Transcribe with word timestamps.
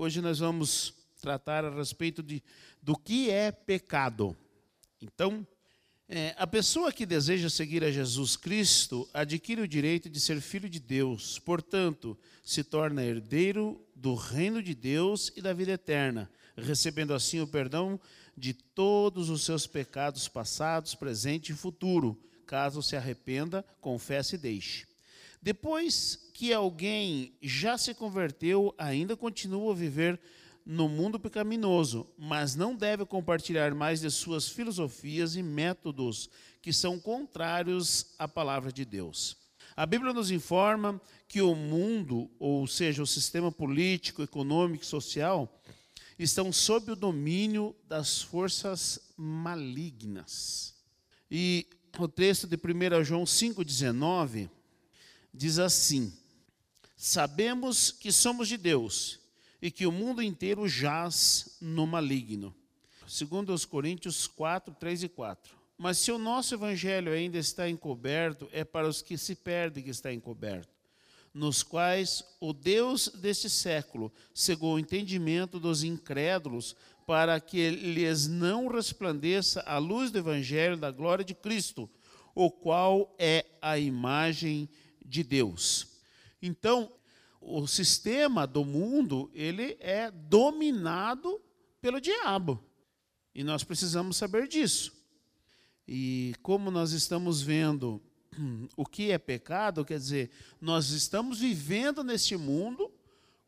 Hoje 0.00 0.20
nós 0.20 0.38
vamos 0.38 0.94
tratar 1.20 1.64
a 1.64 1.74
respeito 1.74 2.22
de, 2.22 2.40
do 2.80 2.96
que 2.96 3.30
é 3.30 3.50
pecado. 3.50 4.36
Então, 5.02 5.44
é, 6.08 6.36
a 6.38 6.46
pessoa 6.46 6.92
que 6.92 7.04
deseja 7.04 7.50
seguir 7.50 7.82
a 7.82 7.90
Jesus 7.90 8.36
Cristo 8.36 9.10
adquire 9.12 9.60
o 9.60 9.66
direito 9.66 10.08
de 10.08 10.20
ser 10.20 10.40
filho 10.40 10.70
de 10.70 10.78
Deus, 10.78 11.40
portanto, 11.40 12.16
se 12.44 12.62
torna 12.62 13.02
herdeiro 13.02 13.84
do 13.92 14.14
reino 14.14 14.62
de 14.62 14.72
Deus 14.72 15.32
e 15.34 15.42
da 15.42 15.52
vida 15.52 15.72
eterna, 15.72 16.30
recebendo 16.56 17.12
assim 17.12 17.40
o 17.40 17.46
perdão 17.48 18.00
de 18.36 18.54
todos 18.54 19.28
os 19.28 19.44
seus 19.44 19.66
pecados 19.66 20.28
passados, 20.28 20.94
presente 20.94 21.50
e 21.50 21.56
futuro, 21.56 22.16
caso 22.46 22.84
se 22.84 22.94
arrependa, 22.94 23.64
confesse 23.80 24.36
e 24.36 24.38
deixe. 24.38 24.87
Depois 25.40 26.30
que 26.34 26.52
alguém 26.52 27.32
já 27.40 27.78
se 27.78 27.94
converteu, 27.94 28.74
ainda 28.76 29.16
continua 29.16 29.72
a 29.72 29.76
viver 29.76 30.20
no 30.66 30.88
mundo 30.88 31.18
pecaminoso, 31.18 32.06
mas 32.18 32.54
não 32.54 32.76
deve 32.76 33.06
compartilhar 33.06 33.74
mais 33.74 34.00
de 34.00 34.10
suas 34.10 34.48
filosofias 34.48 35.34
e 35.34 35.42
métodos 35.42 36.28
que 36.60 36.72
são 36.72 37.00
contrários 37.00 38.14
à 38.18 38.28
palavra 38.28 38.70
de 38.70 38.84
Deus. 38.84 39.36
A 39.74 39.86
Bíblia 39.86 40.12
nos 40.12 40.30
informa 40.30 41.00
que 41.26 41.40
o 41.40 41.54
mundo, 41.54 42.30
ou 42.38 42.66
seja, 42.66 43.02
o 43.02 43.06
sistema 43.06 43.50
político, 43.50 44.22
econômico 44.22 44.82
e 44.82 44.86
social, 44.86 45.62
estão 46.18 46.52
sob 46.52 46.92
o 46.92 46.96
domínio 46.96 47.74
das 47.86 48.20
forças 48.20 49.00
malignas. 49.16 50.74
E 51.30 51.66
o 51.98 52.08
texto 52.08 52.46
de 52.46 52.56
1 52.56 53.04
João 53.04 53.24
5,19 53.24 54.50
diz 55.32 55.58
assim: 55.58 56.12
Sabemos 56.96 57.90
que 57.90 58.10
somos 58.12 58.48
de 58.48 58.56
Deus 58.56 59.18
e 59.60 59.70
que 59.70 59.86
o 59.86 59.92
mundo 59.92 60.22
inteiro 60.22 60.68
jaz 60.68 61.56
no 61.60 61.86
maligno. 61.86 62.54
Segundo 63.06 63.52
os 63.52 63.64
Coríntios 63.64 64.26
4, 64.26 64.74
3 64.74 65.04
e 65.04 65.08
4. 65.08 65.56
Mas 65.76 65.98
se 65.98 66.10
o 66.10 66.18
nosso 66.18 66.54
evangelho 66.54 67.12
ainda 67.12 67.38
está 67.38 67.68
encoberto, 67.68 68.48
é 68.52 68.64
para 68.64 68.88
os 68.88 69.00
que 69.00 69.16
se 69.16 69.34
perdem 69.34 69.84
que 69.84 69.90
está 69.90 70.12
encoberto 70.12 70.78
nos 71.38 71.62
quais 71.62 72.24
o 72.40 72.52
Deus 72.52 73.08
deste 73.08 73.48
século 73.48 74.12
cegou 74.34 74.74
o 74.74 74.78
entendimento 74.78 75.60
dos 75.60 75.84
incrédulos, 75.84 76.74
para 77.06 77.40
que 77.40 77.70
lhes 77.70 78.26
não 78.26 78.66
resplandeça 78.66 79.62
a 79.62 79.78
luz 79.78 80.10
do 80.10 80.18
Evangelho 80.18 80.76
da 80.76 80.90
glória 80.90 81.24
de 81.24 81.34
Cristo, 81.34 81.88
o 82.34 82.50
qual 82.50 83.14
é 83.18 83.46
a 83.62 83.78
imagem 83.78 84.68
de 84.68 84.78
Deus. 85.22 85.86
Então, 86.40 86.92
o 87.40 87.66
sistema 87.66 88.46
do 88.46 88.64
mundo, 88.64 89.30
ele 89.32 89.76
é 89.80 90.10
dominado 90.10 91.40
pelo 91.80 92.00
diabo. 92.00 92.62
E 93.34 93.44
nós 93.44 93.64
precisamos 93.64 94.16
saber 94.16 94.48
disso. 94.48 94.92
E 95.86 96.34
como 96.42 96.70
nós 96.70 96.92
estamos 96.92 97.40
vendo 97.40 98.02
o 98.76 98.84
que 98.84 99.10
é 99.10 99.18
pecado, 99.18 99.84
quer 99.84 99.98
dizer, 99.98 100.30
nós 100.60 100.90
estamos 100.90 101.40
vivendo 101.40 102.04
neste 102.04 102.36
mundo 102.36 102.92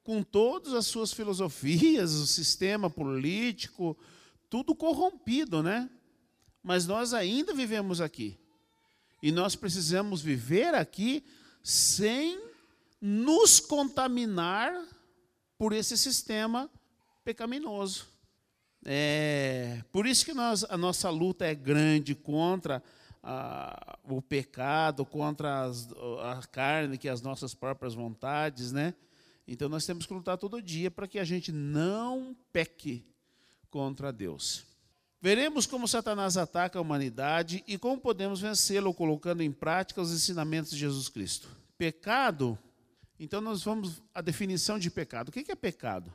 com 0.03 0.23
todas 0.23 0.73
as 0.73 0.87
suas 0.87 1.13
filosofias, 1.13 2.15
o 2.15 2.27
sistema 2.27 2.89
político, 2.89 3.97
tudo 4.49 4.75
corrompido, 4.75 5.63
né? 5.63 5.91
Mas 6.63 6.87
nós 6.87 7.13
ainda 7.13 7.55
vivemos 7.55 8.01
aqui. 8.01 8.39
E 9.23 9.31
nós 9.31 9.55
precisamos 9.55 10.23
viver 10.23 10.75
aqui 10.75 11.23
sem 11.63 12.41
nos 13.01 13.61
contaminar 13.61 14.73
por 15.57 15.73
esse 15.73 15.97
sistema 15.97 16.71
pecaminoso. 17.25 18.07
É, 18.85 19.83
por 19.93 20.07
isso 20.07 20.25
que 20.25 20.33
nós, 20.33 20.65
a 20.65 20.77
nossa 20.77 21.11
luta 21.11 21.45
é 21.45 21.55
grande 21.55 22.15
contra 22.15 22.83
a, 23.23 23.99
o 24.05 24.23
pecado, 24.23 25.05
contra 25.05 25.65
as, 25.65 25.89
a 26.23 26.41
carne, 26.51 26.97
que 26.97 27.09
é 27.09 27.11
as 27.11 27.21
nossas 27.21 27.55
próprias 27.55 27.95
vontades, 27.95 28.73
né? 28.73 28.95
Então 29.47 29.69
nós 29.69 29.85
temos 29.85 30.07
que 30.07 30.15
lutar 30.15 30.39
todo 30.39 30.63
dia 30.63 30.91
para 30.91 31.09
que 31.09 31.19
a 31.19 31.25
gente 31.25 31.53
não 31.53 32.37
peque 32.53 33.05
contra 33.71 34.13
Deus. 34.13 34.65
Veremos 35.23 35.67
como 35.67 35.87
Satanás 35.87 36.39
ataca 36.39 36.79
a 36.79 36.83
humanidade 36.83 37.63
e 37.67 37.77
como 37.77 38.01
podemos 38.01 38.41
vencê-lo 38.41 38.95
colocando 38.95 39.43
em 39.43 39.53
prática 39.53 40.01
os 40.01 40.11
ensinamentos 40.13 40.71
de 40.71 40.79
Jesus 40.79 41.11
Cristo. 41.11 41.55
Pecado, 41.77 42.59
então 43.19 43.41
nós 43.43 43.63
vamos 43.63 44.03
à 44.15 44.23
definição 44.23 44.79
de 44.79 44.91
pecado. 44.91 45.29
O 45.29 45.33
que 45.33 45.53
é 45.53 45.55
pecado? 45.55 46.11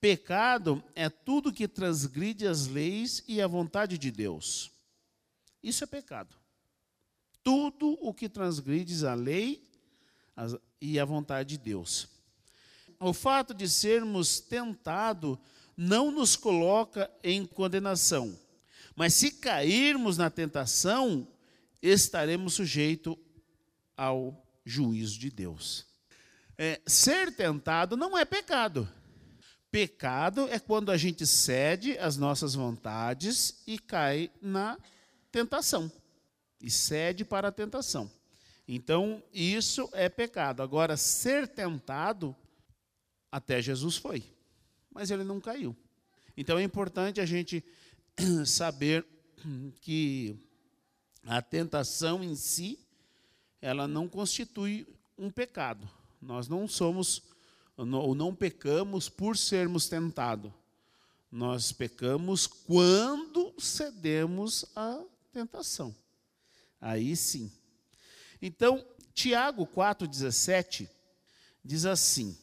Pecado 0.00 0.82
é 0.94 1.10
tudo 1.10 1.52
que 1.52 1.68
transgride 1.68 2.46
as 2.46 2.66
leis 2.66 3.22
e 3.28 3.42
a 3.42 3.46
vontade 3.46 3.98
de 3.98 4.10
Deus. 4.10 4.70
Isso 5.62 5.84
é 5.84 5.86
pecado. 5.86 6.34
Tudo 7.42 7.98
o 8.00 8.14
que 8.14 8.26
transgride 8.26 9.06
a 9.06 9.12
lei 9.12 9.62
e 10.80 10.98
a 10.98 11.04
vontade 11.04 11.50
de 11.50 11.58
Deus. 11.58 12.08
O 12.98 13.12
fato 13.12 13.52
de 13.52 13.68
sermos 13.68 14.40
tentados 14.40 15.38
não 15.82 16.10
nos 16.10 16.36
coloca 16.36 17.10
em 17.24 17.46
condenação, 17.46 18.38
mas 18.94 19.14
se 19.14 19.30
cairmos 19.30 20.18
na 20.18 20.28
tentação, 20.28 21.26
estaremos 21.80 22.52
sujeitos 22.52 23.16
ao 23.96 24.46
juízo 24.62 25.18
de 25.18 25.30
Deus. 25.30 25.86
É, 26.58 26.82
ser 26.86 27.34
tentado 27.34 27.96
não 27.96 28.18
é 28.18 28.26
pecado. 28.26 28.86
Pecado 29.70 30.46
é 30.50 30.58
quando 30.58 30.92
a 30.92 30.98
gente 30.98 31.26
cede 31.26 31.96
às 31.96 32.18
nossas 32.18 32.54
vontades 32.54 33.62
e 33.66 33.78
cai 33.78 34.30
na 34.42 34.78
tentação 35.32 35.90
e 36.60 36.70
cede 36.70 37.24
para 37.24 37.48
a 37.48 37.52
tentação. 37.52 38.10
Então, 38.68 39.22
isso 39.32 39.88
é 39.94 40.10
pecado. 40.10 40.62
Agora, 40.62 40.98
ser 40.98 41.48
tentado, 41.48 42.36
até 43.32 43.62
Jesus 43.62 43.96
foi, 43.96 44.22
mas 44.90 45.10
ele 45.10 45.24
não 45.24 45.40
caiu. 45.40 45.76
Então, 46.36 46.58
é 46.58 46.62
importante 46.62 47.20
a 47.20 47.26
gente 47.26 47.64
saber 48.46 49.04
que 49.80 50.36
a 51.24 51.42
tentação 51.42 52.22
em 52.24 52.34
si, 52.34 52.78
ela 53.60 53.86
não 53.86 54.08
constitui 54.08 54.86
um 55.18 55.30
pecado. 55.30 55.88
Nós 56.20 56.48
não 56.48 56.66
somos, 56.66 57.22
ou 57.76 58.14
não 58.14 58.34
pecamos 58.34 59.08
por 59.08 59.36
sermos 59.36 59.88
tentados. 59.88 60.52
Nós 61.30 61.70
pecamos 61.70 62.46
quando 62.46 63.54
cedemos 63.58 64.64
à 64.74 65.00
tentação. 65.32 65.94
Aí 66.80 67.14
sim. 67.14 67.52
Então, 68.42 68.84
Tiago 69.14 69.66
4,17 69.66 70.88
diz 71.64 71.84
assim: 71.84 72.36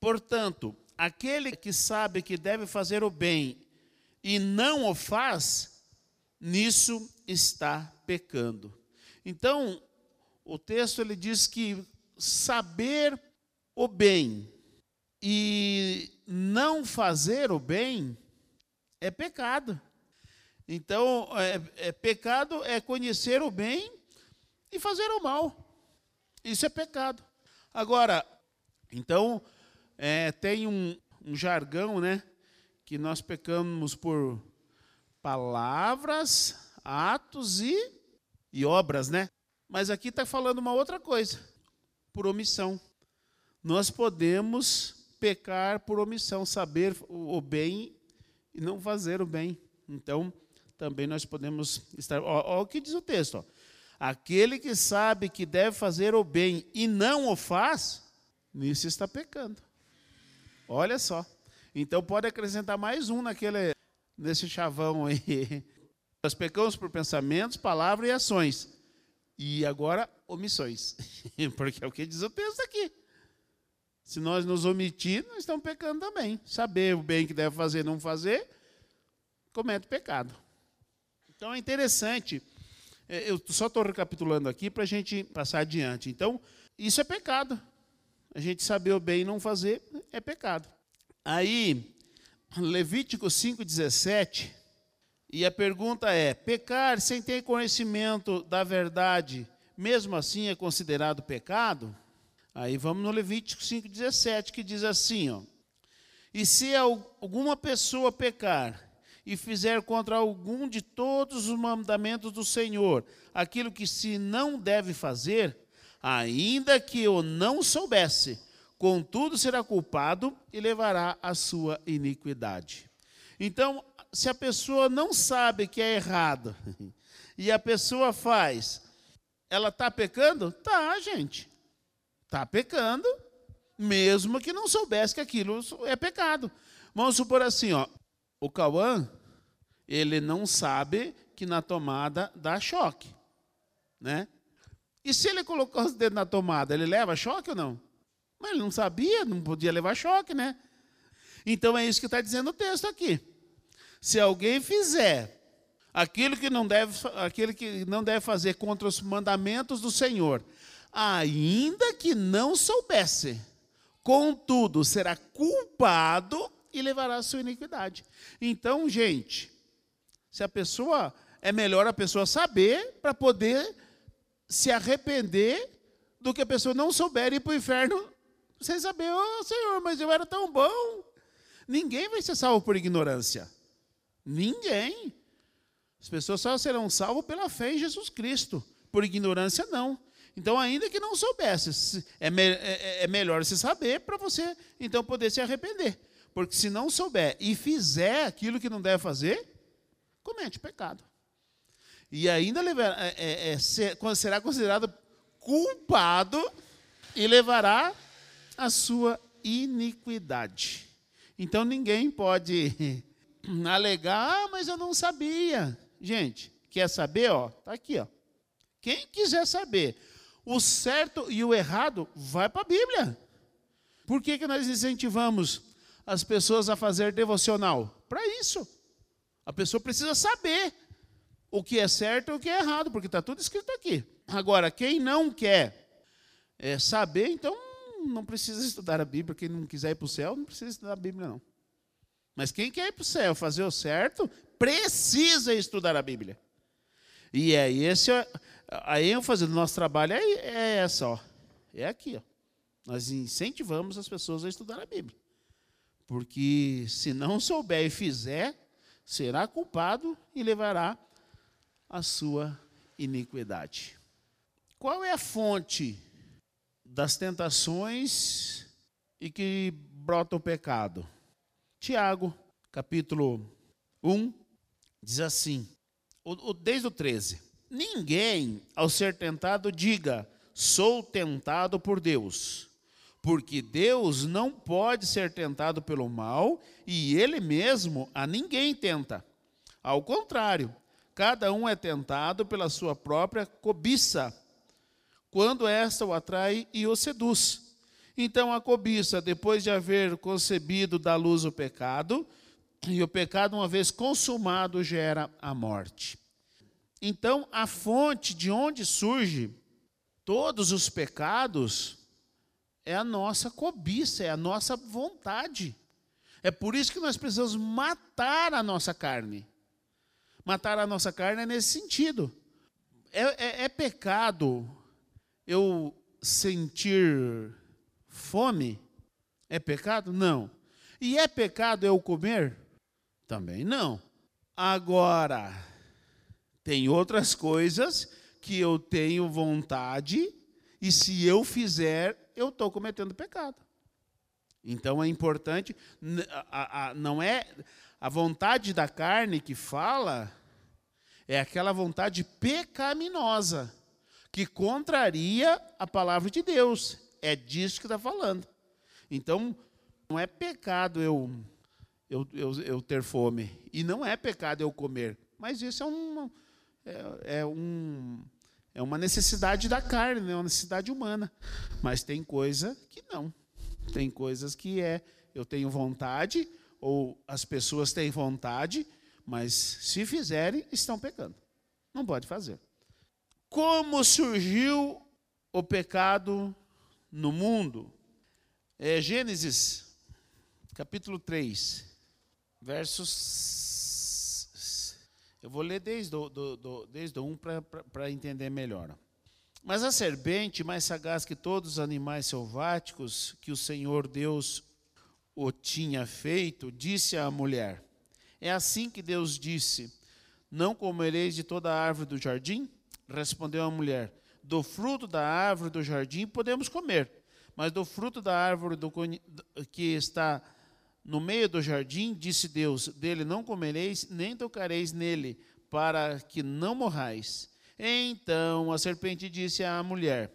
Portanto, 0.00 0.74
aquele 1.00 1.56
que 1.56 1.72
sabe 1.72 2.20
que 2.20 2.36
deve 2.36 2.66
fazer 2.66 3.02
o 3.02 3.08
bem 3.08 3.56
e 4.22 4.38
não 4.38 4.84
o 4.84 4.94
faz, 4.94 5.82
nisso 6.38 7.10
está 7.26 7.90
pecando. 8.04 8.78
Então, 9.24 9.82
o 10.44 10.58
texto 10.58 11.00
ele 11.00 11.16
diz 11.16 11.46
que 11.46 11.82
saber 12.18 13.18
o 13.74 13.88
bem 13.88 14.52
e 15.22 16.12
não 16.26 16.84
fazer 16.84 17.50
o 17.50 17.58
bem 17.58 18.14
é 19.00 19.10
pecado. 19.10 19.80
Então, 20.68 21.30
é, 21.38 21.88
é, 21.88 21.92
pecado 21.92 22.62
é 22.62 22.78
conhecer 22.78 23.40
o 23.40 23.50
bem 23.50 23.90
e 24.70 24.78
fazer 24.78 25.08
o 25.12 25.22
mal. 25.22 25.66
Isso 26.44 26.66
é 26.66 26.68
pecado. 26.68 27.24
Agora, 27.72 28.22
então, 28.92 29.42
é, 30.02 30.32
tem 30.32 30.66
um, 30.66 30.96
um 31.22 31.36
jargão, 31.36 32.00
né? 32.00 32.22
Que 32.86 32.96
nós 32.96 33.20
pecamos 33.20 33.94
por 33.94 34.42
palavras, 35.20 36.72
atos 36.82 37.60
e, 37.60 37.76
e 38.50 38.64
obras, 38.64 39.10
né? 39.10 39.28
Mas 39.68 39.90
aqui 39.90 40.08
está 40.08 40.24
falando 40.24 40.58
uma 40.58 40.72
outra 40.72 40.98
coisa, 40.98 41.38
por 42.14 42.26
omissão. 42.26 42.80
Nós 43.62 43.90
podemos 43.90 44.94
pecar 45.20 45.80
por 45.80 46.00
omissão, 46.00 46.46
saber 46.46 46.96
o 47.06 47.38
bem 47.42 47.94
e 48.54 48.60
não 48.62 48.80
fazer 48.80 49.20
o 49.20 49.26
bem. 49.26 49.58
Então, 49.86 50.32
também 50.78 51.06
nós 51.06 51.26
podemos 51.26 51.82
estar. 51.98 52.22
Olha 52.22 52.62
o 52.62 52.66
que 52.66 52.80
diz 52.80 52.94
o 52.94 53.02
texto. 53.02 53.34
Ó. 53.34 53.44
Aquele 54.00 54.58
que 54.58 54.74
sabe 54.74 55.28
que 55.28 55.44
deve 55.44 55.76
fazer 55.76 56.14
o 56.14 56.24
bem 56.24 56.64
e 56.72 56.88
não 56.88 57.28
o 57.28 57.36
faz, 57.36 58.02
nisso 58.54 58.88
está 58.88 59.06
pecando. 59.06 59.60
Olha 60.72 61.00
só. 61.00 61.26
Então 61.74 62.00
pode 62.00 62.28
acrescentar 62.28 62.78
mais 62.78 63.10
um 63.10 63.20
naquele, 63.22 63.72
nesse 64.16 64.48
chavão 64.48 65.04
aí. 65.04 65.18
Nós 66.22 66.32
pecamos 66.32 66.76
por 66.76 66.88
pensamentos, 66.88 67.56
palavras 67.56 68.08
e 68.08 68.12
ações. 68.12 68.72
E 69.36 69.66
agora, 69.66 70.08
omissões. 70.28 70.96
Porque 71.56 71.84
é 71.84 71.88
o 71.88 71.90
que 71.90 72.06
diz 72.06 72.22
o 72.22 72.30
texto 72.30 72.60
aqui. 72.60 72.92
Se 74.04 74.20
nós 74.20 74.44
nos 74.44 74.64
omitir, 74.64 75.24
nós 75.28 75.38
estamos 75.38 75.62
pecando 75.62 76.00
também. 76.00 76.40
Saber 76.44 76.96
o 76.96 77.02
bem 77.02 77.26
que 77.26 77.34
deve 77.34 77.54
fazer 77.54 77.80
e 77.80 77.84
não 77.84 77.98
fazer, 77.98 78.48
comete 79.52 79.86
pecado. 79.86 80.34
Então 81.28 81.54
é 81.54 81.58
interessante. 81.58 82.42
É, 83.08 83.30
eu 83.30 83.40
só 83.48 83.66
estou 83.66 83.84
recapitulando 83.84 84.48
aqui 84.48 84.68
para 84.68 84.82
a 84.82 84.86
gente 84.86 85.24
passar 85.24 85.60
adiante. 85.60 86.10
Então, 86.10 86.40
isso 86.76 87.00
é 87.00 87.04
pecado. 87.04 87.60
A 88.34 88.40
gente 88.40 88.62
saber 88.62 88.92
o 88.92 89.00
bem 89.00 89.22
e 89.22 89.24
não 89.24 89.40
fazer 89.40 89.82
é 90.12 90.20
pecado. 90.20 90.68
Aí, 91.24 91.94
Levítico 92.56 93.26
5,17, 93.26 94.50
e 95.32 95.44
a 95.44 95.50
pergunta 95.50 96.10
é: 96.10 96.34
pecar 96.34 97.00
sem 97.00 97.22
ter 97.22 97.42
conhecimento 97.42 98.42
da 98.44 98.64
verdade, 98.64 99.46
mesmo 99.76 100.16
assim 100.16 100.48
é 100.48 100.54
considerado 100.54 101.22
pecado? 101.22 101.94
Aí 102.54 102.76
vamos 102.76 103.02
no 103.02 103.10
Levítico 103.10 103.62
5,17, 103.62 104.50
que 104.50 104.62
diz 104.62 104.84
assim: 104.84 105.30
ó, 105.30 105.42
E 106.34 106.44
se 106.44 106.74
alguma 106.74 107.56
pessoa 107.56 108.10
pecar 108.10 108.90
e 109.24 109.36
fizer 109.36 109.82
contra 109.82 110.16
algum 110.16 110.68
de 110.68 110.82
todos 110.82 111.48
os 111.48 111.58
mandamentos 111.58 112.32
do 112.32 112.44
Senhor 112.44 113.04
aquilo 113.32 113.70
que 113.70 113.86
se 113.86 114.18
não 114.18 114.58
deve 114.58 114.92
fazer, 114.92 115.56
ainda 116.02 116.80
que 116.80 117.02
eu 117.02 117.22
não 117.22 117.62
soubesse, 117.62 118.38
contudo 118.78 119.36
será 119.36 119.62
culpado 119.62 120.36
e 120.52 120.60
levará 120.60 121.18
a 121.22 121.34
sua 121.34 121.80
iniquidade. 121.86 122.90
Então, 123.38 123.84
se 124.12 124.28
a 124.28 124.34
pessoa 124.34 124.88
não 124.88 125.12
sabe 125.12 125.66
que 125.66 125.80
é 125.80 125.94
errado 125.94 126.56
e 127.36 127.50
a 127.50 127.58
pessoa 127.58 128.12
faz, 128.12 128.82
ela 129.48 129.68
está 129.68 129.90
pecando? 129.90 130.50
Tá, 130.50 130.98
gente. 131.00 131.48
Está 132.24 132.46
pecando, 132.46 133.08
mesmo 133.76 134.40
que 134.40 134.52
não 134.52 134.68
soubesse 134.68 135.14
que 135.14 135.20
aquilo 135.20 135.60
é 135.84 135.96
pecado. 135.96 136.50
Vamos 136.94 137.16
supor 137.16 137.42
assim, 137.42 137.72
ó, 137.72 137.86
o 138.40 138.50
Cauã, 138.50 139.08
ele 139.86 140.20
não 140.20 140.46
sabe 140.46 141.14
que 141.34 141.44
na 141.44 141.60
tomada 141.60 142.30
dá 142.34 142.60
choque, 142.60 143.12
né? 144.00 144.28
E 145.04 145.14
se 145.14 145.28
ele 145.28 145.42
colocar 145.44 145.84
os 145.84 145.94
dedos 145.94 146.14
na 146.14 146.26
tomada, 146.26 146.74
ele 146.74 146.86
leva 146.86 147.16
choque 147.16 147.50
ou 147.50 147.56
não? 147.56 147.80
Mas 148.38 148.52
ele 148.52 148.60
não 148.60 148.70
sabia, 148.70 149.24
não 149.24 149.40
podia 149.40 149.72
levar 149.72 149.94
choque, 149.94 150.34
né? 150.34 150.56
Então 151.44 151.76
é 151.76 151.86
isso 151.86 152.00
que 152.00 152.06
está 152.06 152.20
dizendo 152.20 152.50
o 152.50 152.52
texto 152.52 152.86
aqui. 152.86 153.20
Se 154.00 154.18
alguém 154.18 154.60
fizer 154.60 155.38
aquilo 155.92 156.36
que 156.36 156.48
não 156.48 156.66
deve, 156.66 156.96
aquele 157.16 157.52
que 157.52 157.84
não 157.84 158.02
deve 158.02 158.20
fazer 158.20 158.54
contra 158.54 158.88
os 158.88 159.00
mandamentos 159.00 159.80
do 159.80 159.90
Senhor, 159.90 160.42
ainda 160.92 161.92
que 161.94 162.14
não 162.14 162.56
soubesse, 162.56 163.40
contudo 164.02 164.84
será 164.84 165.16
culpado 165.16 166.50
e 166.72 166.80
levará 166.82 167.16
a 167.16 167.22
sua 167.22 167.40
iniquidade. 167.40 168.04
Então, 168.40 168.88
gente, 168.88 169.50
se 170.30 170.42
a 170.42 170.48
pessoa 170.48 171.12
é 171.42 171.52
melhor 171.52 171.86
a 171.86 171.92
pessoa 171.92 172.26
saber 172.26 172.98
para 173.02 173.12
poder 173.12 173.74
se 174.50 174.70
arrepender 174.72 175.70
do 176.20 176.34
que 176.34 176.42
a 176.42 176.46
pessoa 176.46 176.74
não 176.74 176.92
souber 176.92 177.32
ir 177.32 177.40
para 177.40 177.52
o 177.52 177.56
inferno 177.56 178.12
sem 178.60 178.78
saber, 178.78 179.10
oh 179.10 179.44
Senhor, 179.44 179.80
mas 179.80 180.00
eu 180.00 180.10
era 180.12 180.26
tão 180.26 180.52
bom. 180.52 181.02
Ninguém 181.66 182.08
vai 182.10 182.20
ser 182.20 182.34
salvo 182.34 182.60
por 182.62 182.76
ignorância. 182.76 183.48
Ninguém. 184.26 185.14
As 186.00 186.08
pessoas 186.08 186.40
só 186.40 186.58
serão 186.58 186.90
salvas 186.90 187.24
pela 187.24 187.48
fé 187.48 187.72
em 187.72 187.78
Jesus 187.78 188.10
Cristo. 188.10 188.62
Por 188.90 189.04
ignorância, 189.04 189.64
não. 189.66 189.98
Então, 190.36 190.58
ainda 190.58 190.90
que 190.90 191.00
não 191.00 191.14
soubesse, 191.14 192.04
é, 192.18 192.28
me, 192.28 192.42
é, 192.42 193.04
é 193.04 193.06
melhor 193.06 193.44
se 193.44 193.56
saber 193.56 194.00
para 194.00 194.16
você, 194.16 194.56
então, 194.78 195.04
poder 195.04 195.30
se 195.30 195.40
arrepender. 195.40 195.98
Porque 196.34 196.54
se 196.54 196.68
não 196.68 196.90
souber 196.90 197.36
e 197.40 197.54
fizer 197.54 198.26
aquilo 198.26 198.60
que 198.60 198.68
não 198.68 198.80
deve 198.80 199.02
fazer, 199.02 199.48
comete 200.22 200.58
pecado. 200.58 201.02
E 202.10 202.28
ainda 202.28 202.60
é, 202.60 203.14
é, 203.16 203.52
é 203.52 203.58
será 203.58 204.40
considerado 204.40 204.92
culpado 205.38 206.50
e 207.14 207.26
levará 207.26 207.94
a 208.56 208.68
sua 208.68 209.18
iniquidade. 209.42 210.88
Então, 211.38 211.64
ninguém 211.64 212.10
pode 212.10 213.02
alegar, 213.66 214.30
ah, 214.30 214.48
mas 214.50 214.68
eu 214.68 214.76
não 214.76 214.92
sabia. 214.92 215.76
Gente, 216.00 216.52
quer 216.68 216.88
saber? 216.88 217.30
Ó, 217.30 217.48
tá 217.48 217.72
aqui, 217.72 217.98
ó. 217.98 218.06
Quem 218.80 219.06
quiser 219.06 219.46
saber 219.46 219.96
o 220.44 220.58
certo 220.58 221.30
e 221.30 221.44
o 221.44 221.54
errado, 221.54 222.08
vai 222.14 222.48
para 222.48 222.62
a 222.62 222.64
Bíblia. 222.64 223.16
Por 224.06 224.20
que, 224.20 224.38
que 224.38 224.46
nós 224.46 224.66
incentivamos 224.66 225.62
as 226.06 226.24
pessoas 226.24 226.68
a 226.68 226.76
fazer 226.76 227.12
devocional? 227.12 228.04
Para 228.08 228.26
isso. 228.40 228.66
A 229.44 229.52
pessoa 229.52 229.80
precisa 229.80 230.14
saber 230.14 230.74
o 231.50 231.62
que 231.62 231.78
é 231.78 231.88
certo 231.88 232.30
e 232.30 232.34
o 232.34 232.38
que 232.38 232.48
é 232.48 232.60
errado, 232.60 232.90
porque 232.90 233.06
está 233.06 233.20
tudo 233.20 233.40
escrito 233.40 233.70
aqui. 233.72 234.04
Agora, 234.26 234.70
quem 234.70 235.00
não 235.00 235.30
quer 235.30 235.88
é, 236.58 236.78
saber, 236.78 237.28
então 237.28 237.56
não 238.06 238.24
precisa 238.24 238.64
estudar 238.64 239.00
a 239.00 239.04
Bíblia. 239.04 239.34
Quem 239.34 239.48
não 239.48 239.66
quiser 239.66 239.90
ir 239.90 239.94
para 239.96 240.04
o 240.04 240.08
céu, 240.08 240.36
não 240.36 240.44
precisa 240.44 240.70
estudar 240.70 240.92
a 240.92 240.96
Bíblia, 240.96 241.28
não. 241.28 241.40
Mas 242.34 242.52
quem 242.52 242.70
quer 242.70 242.88
ir 242.88 242.92
para 242.92 243.02
o 243.02 243.04
céu, 243.04 243.34
fazer 243.34 243.62
o 243.62 243.70
certo, 243.70 244.30
precisa 244.58 245.52
estudar 245.52 245.96
a 245.96 246.02
Bíblia. 246.02 246.38
E 247.32 247.54
é 247.54 247.70
esse 247.70 248.10
a 248.68 249.00
ênfase 249.00 249.46
do 249.46 249.52
nosso 249.52 249.74
trabalho 249.74 250.12
é, 250.12 250.22
é 250.22 250.76
essa, 250.76 251.08
ó. 251.08 251.18
É 251.74 251.86
aqui, 251.86 252.16
ó. 252.16 252.20
Nós 252.86 253.10
incentivamos 253.10 253.98
as 253.98 254.08
pessoas 254.08 254.44
a 254.44 254.48
estudar 254.48 254.80
a 254.80 254.86
Bíblia. 254.86 255.16
Porque 256.06 256.86
se 256.88 257.12
não 257.12 257.38
souber 257.38 257.86
e 257.86 257.90
fizer, 257.90 258.54
será 259.04 259.46
culpado 259.46 260.16
e 260.34 260.42
levará 260.42 260.98
a 261.90 262.02
sua 262.02 262.56
iniquidade. 262.96 263.98
Qual 264.78 265.02
é 265.02 265.10
a 265.10 265.18
fonte 265.18 265.98
das 266.84 267.16
tentações 267.16 268.66
e 269.20 269.28
que 269.28 269.74
brota 269.92 270.36
o 270.36 270.40
pecado? 270.40 271.06
Tiago, 271.80 272.32
capítulo 272.70 273.44
1, 274.02 274.32
diz 275.02 275.18
assim, 275.18 275.68
desde 276.62 276.86
o 276.86 276.90
13: 276.90 277.42
Ninguém, 277.68 278.62
ao 278.76 278.88
ser 278.88 279.16
tentado, 279.16 279.72
diga: 279.72 280.28
sou 280.54 281.02
tentado 281.02 281.80
por 281.80 281.98
Deus. 281.98 282.68
Porque 283.22 283.60
Deus 283.60 284.24
não 284.24 284.50
pode 284.50 285.06
ser 285.06 285.30
tentado 285.30 285.82
pelo 285.82 286.08
mal 286.08 286.58
e 286.86 287.16
ele 287.16 287.38
mesmo 287.38 288.10
a 288.14 288.26
ninguém 288.26 288.74
tenta. 288.74 289.22
Ao 289.82 290.02
contrário, 290.02 290.74
cada 291.14 291.52
um 291.52 291.68
é 291.68 291.76
tentado 291.76 292.44
pela 292.46 292.68
sua 292.68 292.94
própria 292.94 293.46
cobiça, 293.46 294.34
quando 295.30 295.66
esta 295.66 296.04
o 296.04 296.12
atrai 296.12 296.66
e 296.72 296.86
o 296.86 296.96
seduz. 296.96 297.74
Então 298.16 298.52
a 298.52 298.60
cobiça, 298.60 299.20
depois 299.20 299.62
de 299.62 299.70
haver 299.70 300.16
concebido 300.16 300.98
da 300.98 301.16
luz 301.16 301.44
o 301.44 301.52
pecado, 301.52 302.26
e 302.88 303.02
o 303.02 303.08
pecado, 303.08 303.56
uma 303.56 303.68
vez 303.68 303.90
consumado, 303.90 304.82
gera 304.82 305.30
a 305.40 305.54
morte. 305.54 306.18
Então, 307.02 307.46
a 307.52 307.66
fonte 307.66 308.34
de 308.34 308.50
onde 308.50 308.84
surge 308.84 309.54
todos 310.24 310.72
os 310.72 310.88
pecados 310.88 311.98
é 312.84 312.94
a 312.94 313.04
nossa 313.04 313.50
cobiça, 313.50 314.24
é 314.24 314.30
a 314.30 314.36
nossa 314.36 314.76
vontade. 314.76 315.76
É 316.42 316.50
por 316.50 316.74
isso 316.74 316.92
que 316.92 317.00
nós 317.00 317.16
precisamos 317.16 317.56
matar 317.56 318.54
a 318.54 318.62
nossa 318.62 318.94
carne. 318.94 319.46
Matar 320.50 320.80
a 320.80 320.86
nossa 320.86 321.12
carne 321.12 321.42
é 321.42 321.46
nesse 321.46 321.78
sentido. 321.78 322.34
É, 323.12 323.22
é, 323.22 323.64
é 323.66 323.68
pecado 323.68 324.68
eu 325.46 325.94
sentir 326.20 327.54
fome? 328.08 328.80
É 329.48 329.60
pecado? 329.60 330.12
Não. 330.12 330.50
E 331.00 331.16
é 331.16 331.28
pecado 331.28 331.86
eu 331.86 332.00
comer? 332.00 332.56
Também 333.28 333.64
não. 333.64 334.02
Agora, 334.56 335.54
tem 336.64 336.88
outras 336.88 337.32
coisas 337.32 338.10
que 338.40 338.58
eu 338.58 338.76
tenho 338.76 339.30
vontade 339.30 340.34
e 340.82 340.90
se 340.90 341.24
eu 341.24 341.44
fizer, 341.44 342.32
eu 342.34 342.48
estou 342.48 342.72
cometendo 342.72 343.14
pecado. 343.14 343.54
Então 344.64 345.00
é 345.00 345.06
importante, 345.06 345.76
não 346.96 347.22
é 347.22 347.46
a 348.00 348.08
vontade 348.08 348.74
da 348.74 348.88
carne 348.88 349.40
que 349.40 349.54
fala, 349.54 350.39
é 351.30 351.38
aquela 351.38 351.72
vontade 351.72 352.24
pecaminosa, 352.24 353.72
que 354.32 354.44
contraria 354.44 355.62
a 355.78 355.86
palavra 355.86 356.28
de 356.28 356.42
Deus. 356.42 356.98
É 357.22 357.36
disso 357.36 357.78
que 357.78 357.86
está 357.86 357.96
falando. 357.96 358.44
Então, 359.08 359.54
não 360.08 360.18
é 360.18 360.26
pecado 360.26 361.00
eu, 361.00 361.30
eu, 362.10 362.26
eu, 362.32 362.62
eu, 362.62 362.82
ter 362.82 363.04
fome. 363.04 363.48
E 363.72 363.84
não 363.84 364.04
é 364.04 364.16
pecado 364.16 364.62
eu 364.62 364.72
comer. 364.72 365.16
Mas 365.38 365.62
isso 365.62 365.84
é, 365.84 365.86
um, 365.86 366.30
é, 366.84 367.38
é, 367.38 367.46
um, 367.46 368.24
é 368.74 368.82
uma 368.82 368.98
necessidade 368.98 369.68
da 369.68 369.80
carne, 369.80 370.32
é 370.32 370.34
uma 370.34 370.42
necessidade 370.42 370.90
humana. 370.90 371.30
Mas 371.80 372.02
tem 372.02 372.24
coisa 372.24 372.76
que 372.90 373.04
não. 373.08 373.32
Tem 373.92 374.10
coisas 374.10 374.56
que 374.56 374.80
é, 374.80 375.00
eu 375.32 375.44
tenho 375.44 375.70
vontade, 375.70 376.48
ou 376.80 377.22
as 377.28 377.44
pessoas 377.44 377.92
têm 377.92 378.10
vontade, 378.10 378.84
mas 379.30 379.54
se 379.54 380.04
fizerem, 380.04 380.66
estão 380.72 380.98
pecando. 380.98 381.36
Não 381.94 382.04
pode 382.04 382.26
fazer. 382.26 382.58
Como 383.48 384.02
surgiu 384.02 385.00
o 385.52 385.62
pecado 385.62 386.52
no 387.12 387.30
mundo? 387.30 387.92
É 388.76 389.00
Gênesis, 389.00 389.86
capítulo 390.74 391.16
3, 391.16 391.84
versos. 392.60 393.86
Eu 395.40 395.48
vou 395.48 395.62
ler 395.62 395.78
desde 395.78 396.16
o, 396.16 396.28
do, 396.28 396.56
do, 396.56 396.86
desde 396.86 397.20
o 397.20 397.24
1 397.24 397.38
para 397.92 398.10
entender 398.10 398.50
melhor. 398.50 398.98
Mas 399.62 399.84
a 399.84 399.92
serpente, 399.92 400.64
mais 400.64 400.82
sagaz 400.82 401.24
que 401.24 401.36
todos 401.36 401.74
os 401.74 401.78
animais 401.78 402.26
selváticos 402.26 403.36
que 403.40 403.52
o 403.52 403.56
Senhor 403.56 404.08
Deus 404.08 404.64
o 405.36 405.52
tinha 405.52 406.04
feito, 406.04 406.72
disse 406.72 407.16
à 407.16 407.30
mulher: 407.30 407.88
É 408.40 408.50
assim 408.50 408.88
que 408.88 409.02
Deus 409.02 409.38
disse: 409.38 409.92
Não 410.50 410.74
comereis 410.74 411.34
de 411.34 411.44
toda 411.44 411.72
a 411.72 411.78
árvore 411.78 412.08
do 412.08 412.18
jardim? 412.18 412.70
Respondeu 413.08 413.64
a 413.64 413.70
mulher: 413.70 414.12
Do 414.42 414.62
fruto 414.62 415.06
da 415.06 415.26
árvore 415.26 415.70
do 415.70 415.82
jardim 415.82 416.26
podemos 416.26 416.68
comer, 416.68 417.10
mas 417.54 417.70
do 417.70 417.84
fruto 417.84 418.22
da 418.22 418.36
árvore 418.36 418.76
do, 418.76 418.90
que 419.70 419.94
está 419.94 420.42
no 421.04 421.20
meio 421.20 421.48
do 421.48 421.60
jardim, 421.60 422.14
disse 422.14 422.48
Deus: 422.48 422.88
Dele 422.88 423.24
não 423.24 423.44
comereis, 423.44 424.08
nem 424.08 424.36
tocareis 424.36 424.92
nele, 424.92 425.38
para 425.70 426.20
que 426.20 426.42
não 426.42 426.74
morrais. 426.74 427.50
Então 427.78 428.72
a 428.72 428.78
serpente 428.78 429.28
disse 429.28 429.64
à 429.64 429.82
mulher: 429.82 430.32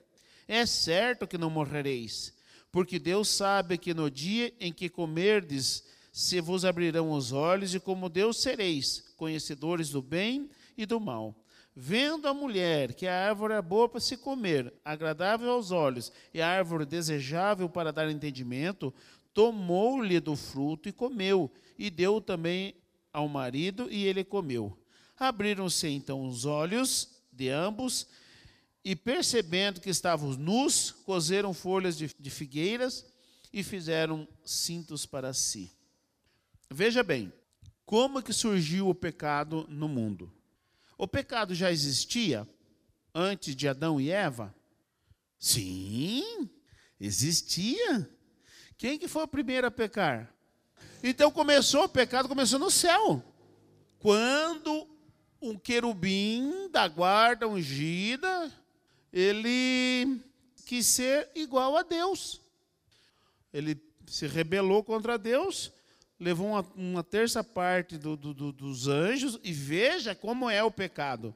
É 0.47 0.65
certo 0.65 1.27
que 1.27 1.37
não 1.37 1.49
morrereis, 1.49 2.33
porque 2.71 2.99
Deus 2.99 3.29
sabe 3.29 3.77
que 3.77 3.93
no 3.93 4.09
dia 4.09 4.53
em 4.59 4.73
que 4.73 4.89
comerdes, 4.89 5.83
se 6.15 6.39
vos 6.39 6.63
abrirão 6.63 7.11
os 7.11 7.33
olhos, 7.33 7.75
e 7.75 7.79
como 7.79 8.07
Deus 8.07 8.41
sereis, 8.41 9.03
conhecedores 9.17 9.89
do 9.89 10.01
bem 10.01 10.49
e 10.77 10.85
do 10.85 10.97
mal. 10.97 11.35
Vendo 11.75 12.25
a 12.29 12.33
mulher 12.33 12.93
que 12.93 13.05
a 13.05 13.27
árvore 13.27 13.53
é 13.53 13.61
boa 13.61 13.89
para 13.89 13.99
se 13.99 14.15
comer, 14.15 14.73
agradável 14.85 15.51
aos 15.51 15.71
olhos, 15.71 16.13
e 16.33 16.41
a 16.41 16.47
árvore 16.47 16.85
desejável 16.85 17.67
para 17.67 17.91
dar 17.91 18.09
entendimento, 18.09 18.93
tomou-lhe 19.33 20.21
do 20.21 20.37
fruto 20.37 20.87
e 20.87 20.93
comeu, 20.93 21.51
e 21.77 21.89
deu 21.89 22.21
também 22.21 22.73
ao 23.11 23.27
marido, 23.27 23.91
e 23.91 24.05
ele 24.05 24.23
comeu. 24.23 24.71
Abriram-se 25.19 25.89
então 25.89 26.25
os 26.25 26.45
olhos 26.45 27.09
de 27.29 27.49
ambos, 27.49 28.07
e 28.85 28.95
percebendo 28.95 29.81
que 29.81 29.89
estavam 29.89 30.31
nus, 30.31 30.91
coseram 30.91 31.53
folhas 31.53 31.97
de, 31.97 32.09
de 32.17 32.29
figueiras 32.29 33.05
e 33.51 33.61
fizeram 33.63 34.25
cintos 34.45 35.05
para 35.05 35.33
si. 35.33 35.75
Veja 36.75 37.01
bem, 37.03 37.31
como 37.85 38.21
que 38.21 38.33
surgiu 38.33 38.89
o 38.89 38.93
pecado 38.93 39.65
no 39.69 39.87
mundo? 39.87 40.29
O 40.97 41.07
pecado 41.07 41.55
já 41.55 41.71
existia 41.71 42.45
antes 43.13 43.55
de 43.55 43.65
Adão 43.65 43.97
e 43.97 44.11
Eva? 44.11 44.53
Sim, 45.39 46.49
existia. 46.99 48.09
Quem 48.77 48.99
que 48.99 49.07
foi 49.07 49.23
o 49.23 49.27
primeiro 49.27 49.65
a 49.65 49.71
pecar? 49.71 50.29
Então 51.01 51.31
começou 51.31 51.85
o 51.85 51.89
pecado, 51.89 52.27
começou 52.27 52.59
no 52.59 52.69
céu. 52.69 53.23
Quando 53.97 54.85
um 55.41 55.57
querubim 55.57 56.69
da 56.73 56.89
guarda 56.89 57.47
ungida, 57.47 58.51
ele 59.13 60.19
quis 60.65 60.85
ser 60.87 61.31
igual 61.35 61.77
a 61.77 61.83
Deus. 61.83 62.41
Ele 63.53 63.81
se 64.05 64.27
rebelou 64.27 64.83
contra 64.83 65.17
Deus, 65.17 65.71
levou 66.19 66.47
uma, 66.47 66.61
uma 66.75 67.03
terça 67.03 67.43
parte 67.43 67.97
do, 67.97 68.15
do, 68.15 68.33
do, 68.33 68.51
dos 68.51 68.87
anjos, 68.87 69.39
e 69.43 69.51
veja 69.51 70.15
como 70.15 70.49
é 70.49 70.63
o 70.63 70.71
pecado. 70.71 71.33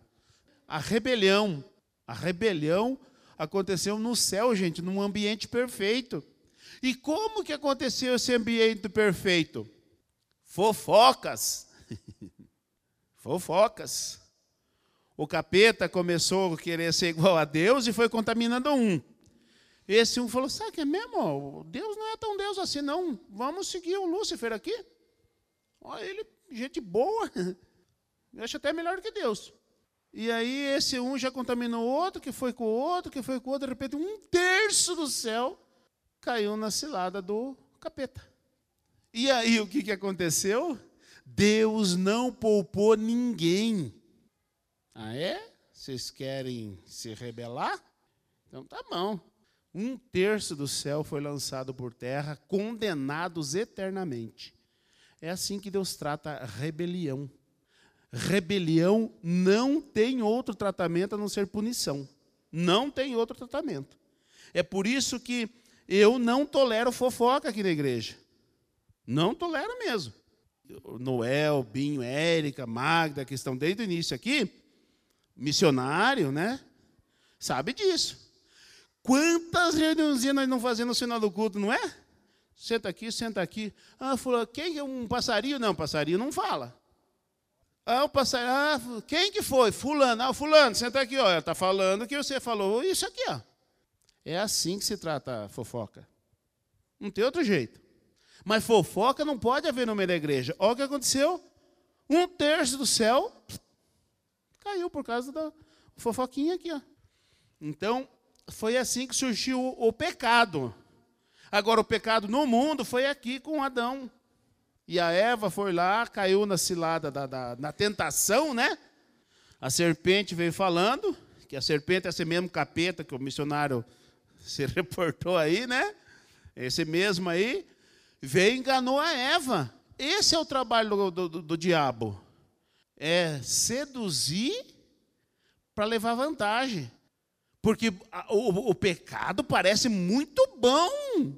A 0.68 0.78
rebelião. 0.78 1.64
A 2.08 2.14
rebelião 2.14 2.98
aconteceu 3.38 4.00
no 4.00 4.16
céu, 4.16 4.56
gente, 4.56 4.82
num 4.82 5.02
ambiente 5.02 5.48
perfeito. 5.48 6.24
E 6.82 6.96
como 6.96 7.44
que 7.44 7.54
aconteceu 7.54 8.16
esse 8.16 8.34
ambiente 8.34 8.88
perfeito? 8.88 9.70
Fofocas. 10.44 11.68
Fofocas. 13.18 14.20
O 15.16 15.28
capeta 15.28 15.90
começou 15.90 16.54
a 16.54 16.58
querer 16.58 16.94
ser 16.94 17.10
igual 17.10 17.38
a 17.38 17.44
Deus 17.44 17.88
e 17.88 17.94
foi 17.94 18.08
contaminando 18.08 18.72
um. 18.74 19.02
Esse 19.90 20.20
um 20.20 20.30
falou: 20.30 20.48
sabe 20.48 20.72
que 20.72 20.82
é 20.82 20.86
mesmo? 20.86 21.64
Deus 21.64 21.98
não 21.98 22.14
é 22.14 22.18
tão 22.18 22.38
Deus 22.38 22.60
assim, 22.60 22.80
não. 22.80 23.20
Vamos 23.28 23.68
seguir 23.70 23.98
o 23.98 24.06
Lúcifer 24.06 24.54
aqui. 24.54 24.86
Olha, 25.82 26.06
ele, 26.06 26.24
gente 26.52 26.80
boa. 26.80 27.28
Eu 28.32 28.44
acho 28.44 28.58
até 28.58 28.72
melhor 28.72 29.02
que 29.02 29.10
Deus. 29.10 29.52
E 30.14 30.32
aí 30.32 30.68
esse 30.76 31.00
um 31.00 31.18
já 31.18 31.32
contaminou 31.32 31.84
o 31.84 31.90
outro, 31.90 32.22
que 32.22 32.32
foi 32.32 32.54
com 32.54 32.66
o 32.66 32.68
outro, 32.68 33.12
que 33.12 33.24
foi 33.24 33.40
com 33.40 33.50
o 33.50 33.54
outro. 33.54 33.68
De 33.68 33.74
repente, 33.74 33.96
um 33.96 34.20
terço 34.30 34.96
do 34.96 35.08
céu 35.08 35.60
caiu 36.22 36.56
na 36.56 36.70
cilada 36.70 37.20
do 37.20 37.58
capeta. 37.80 38.22
E 39.12 39.32
aí 39.32 39.60
o 39.60 39.66
que, 39.66 39.82
que 39.82 39.92
aconteceu? 39.92 40.78
Deus 41.26 41.96
não 41.96 42.32
poupou 42.32 42.96
ninguém. 42.96 43.92
Ah, 44.94 45.16
é? 45.16 45.52
Vocês 45.74 46.12
querem 46.12 46.80
se 46.86 47.12
rebelar? 47.16 47.84
Então 48.48 48.64
tá 48.64 48.84
bom. 48.88 49.20
Um 49.74 49.98
terço 49.98 50.56
do 50.56 50.68
céu 50.68 51.04
foi 51.04 51.22
lançado 51.22 51.74
por 51.74 51.94
terra, 51.94 52.36
condenados 52.48 53.54
eternamente. 53.54 54.54
É 55.22 55.30
assim 55.30 55.60
que 55.60 55.70
Deus 55.70 55.96
trata 55.96 56.32
a 56.32 56.46
rebelião. 56.46 57.30
Rebelião 58.12 59.14
não 59.22 59.80
tem 59.80 60.22
outro 60.22 60.56
tratamento 60.56 61.14
a 61.14 61.18
não 61.18 61.30
ser 61.30 61.48
punição. 61.48 62.08
Não 62.52 62.90
tem 62.90 63.16
outro 63.16 63.38
tratamento. 63.38 63.98
É 64.54 64.64
por 64.64 64.88
isso 64.88 65.20
que 65.20 65.50
eu 65.88 66.18
não 66.18 66.46
tolero 66.46 66.92
fofoca 66.92 67.50
aqui 67.50 67.62
na 67.62 67.70
igreja. 67.70 68.18
Não 69.06 69.36
tolero 69.36 69.78
mesmo. 69.78 70.14
Noel, 71.00 71.64
Binho, 71.64 72.02
Érica, 72.02 72.66
Magda, 72.66 73.26
que 73.26 73.34
estão 73.34 73.58
desde 73.58 73.82
o 73.82 73.86
início 73.86 74.16
aqui, 74.16 74.52
missionário, 75.36 76.32
né? 76.32 76.60
Sabe 77.40 77.74
disso. 77.74 78.29
Quantas 79.04 79.76
reuniões 79.76 80.24
nós 80.34 80.48
não 80.48 80.60
fazemos 80.60 81.00
no 81.00 81.06
final 81.06 81.20
do 81.20 81.32
culto, 81.32 81.60
não 81.60 81.72
é? 81.72 81.96
Senta 82.56 82.90
aqui, 82.90 83.12
senta 83.12 83.42
aqui. 83.42 83.74
Ah, 84.00 84.18
falou, 84.18 84.46
quem 84.46 84.78
é 84.78 84.84
um 84.84 85.08
passarinho? 85.08 85.58
Não, 85.58 85.74
passarinho 85.74 86.18
não 86.18 86.32
fala. 86.32 86.78
Ah, 87.86 88.04
o 88.04 88.10
passarinho, 88.10 88.52
ah, 88.52 88.82
quem 89.08 89.32
que 89.32 89.42
foi? 89.42 89.72
Fulano. 89.72 90.22
Ah, 90.24 90.34
fulano, 90.34 90.76
senta 90.76 91.00
aqui, 91.00 91.18
ó. 91.18 91.38
Está 91.38 91.56
falando 91.56 92.06
que 92.06 92.18
você 92.18 92.40
falou 92.40 92.84
isso 92.84 93.06
aqui, 93.06 93.24
ó. 93.30 93.40
É 94.26 94.38
assim 94.38 94.78
que 94.78 94.86
se 94.86 94.98
trata 94.98 95.46
a 95.46 95.50
fofoca. 95.50 96.08
Não 97.00 97.10
tem 97.10 97.24
outro 97.24 97.44
jeito. 97.44 97.80
Mas 98.44 98.64
fofoca 98.64 99.24
não 99.24 99.40
pode 99.40 99.68
haver 99.68 99.88
no 99.88 99.96
meio 99.96 100.08
da 100.08 100.16
igreja. 100.16 100.56
Olha 100.60 100.74
o 100.74 100.76
que 100.76 100.82
aconteceu. 100.82 101.44
Um 102.10 102.28
terço 102.28 102.78
do 102.78 102.86
céu 102.86 103.32
caiu 104.60 104.90
por 104.90 105.04
causa 105.04 105.32
da 105.32 105.52
fofoquinha 105.96 106.56
aqui. 106.56 106.72
Ó. 106.72 106.82
Então, 107.62 108.08
foi 108.52 108.78
assim 108.78 109.08
que 109.08 109.16
surgiu 109.16 109.76
o 109.78 109.92
pecado. 109.92 110.74
Agora, 111.52 111.82
o 111.82 111.84
pecado 111.84 112.28
no 112.28 112.46
mundo 112.46 112.86
foi 112.86 113.06
aqui 113.06 113.40
com 113.40 113.64
Adão. 113.64 114.10
E 114.88 115.00
a 115.00 115.12
Eva 115.12 115.50
foi 115.50 115.72
lá, 115.72 116.08
caiu 116.08 116.46
na 116.46 116.58
cilada, 116.58 117.12
da, 117.12 117.28
da, 117.28 117.56
na 117.58 117.72
tentação, 117.72 118.54
né? 118.54 118.78
A 119.62 119.70
serpente 119.70 120.34
veio 120.34 120.54
falando, 120.54 121.16
que 121.48 121.56
a 121.56 121.62
serpente 121.62 122.08
é 122.08 122.10
esse 122.10 122.26
mesmo 122.26 122.50
capeta 122.50 123.04
que 123.04 123.14
o 123.14 123.20
missionário 123.20 123.84
se 124.40 124.66
reportou 124.66 125.38
aí, 125.38 125.68
né? 125.68 125.94
Esse 126.56 126.86
mesmo 126.86 127.30
aí, 127.30 127.66
veio 128.22 128.56
e 128.56 128.58
enganou 128.60 129.00
a 129.00 129.12
Eva. 129.14 129.74
Esse 129.98 130.36
é 130.36 130.40
o 130.40 130.46
trabalho 130.46 131.12
do, 131.12 131.30
do, 131.30 131.42
do 131.42 131.58
diabo. 131.58 132.20
É 132.98 133.40
seduzir 133.44 134.66
para 135.74 135.86
levar 135.86 136.16
vantagem. 136.16 136.92
Porque 137.62 137.94
o, 138.30 138.70
o, 138.70 138.76
pecado 138.76 139.44
parece 139.44 139.90
muito 139.90 140.48
bom. 140.58 141.34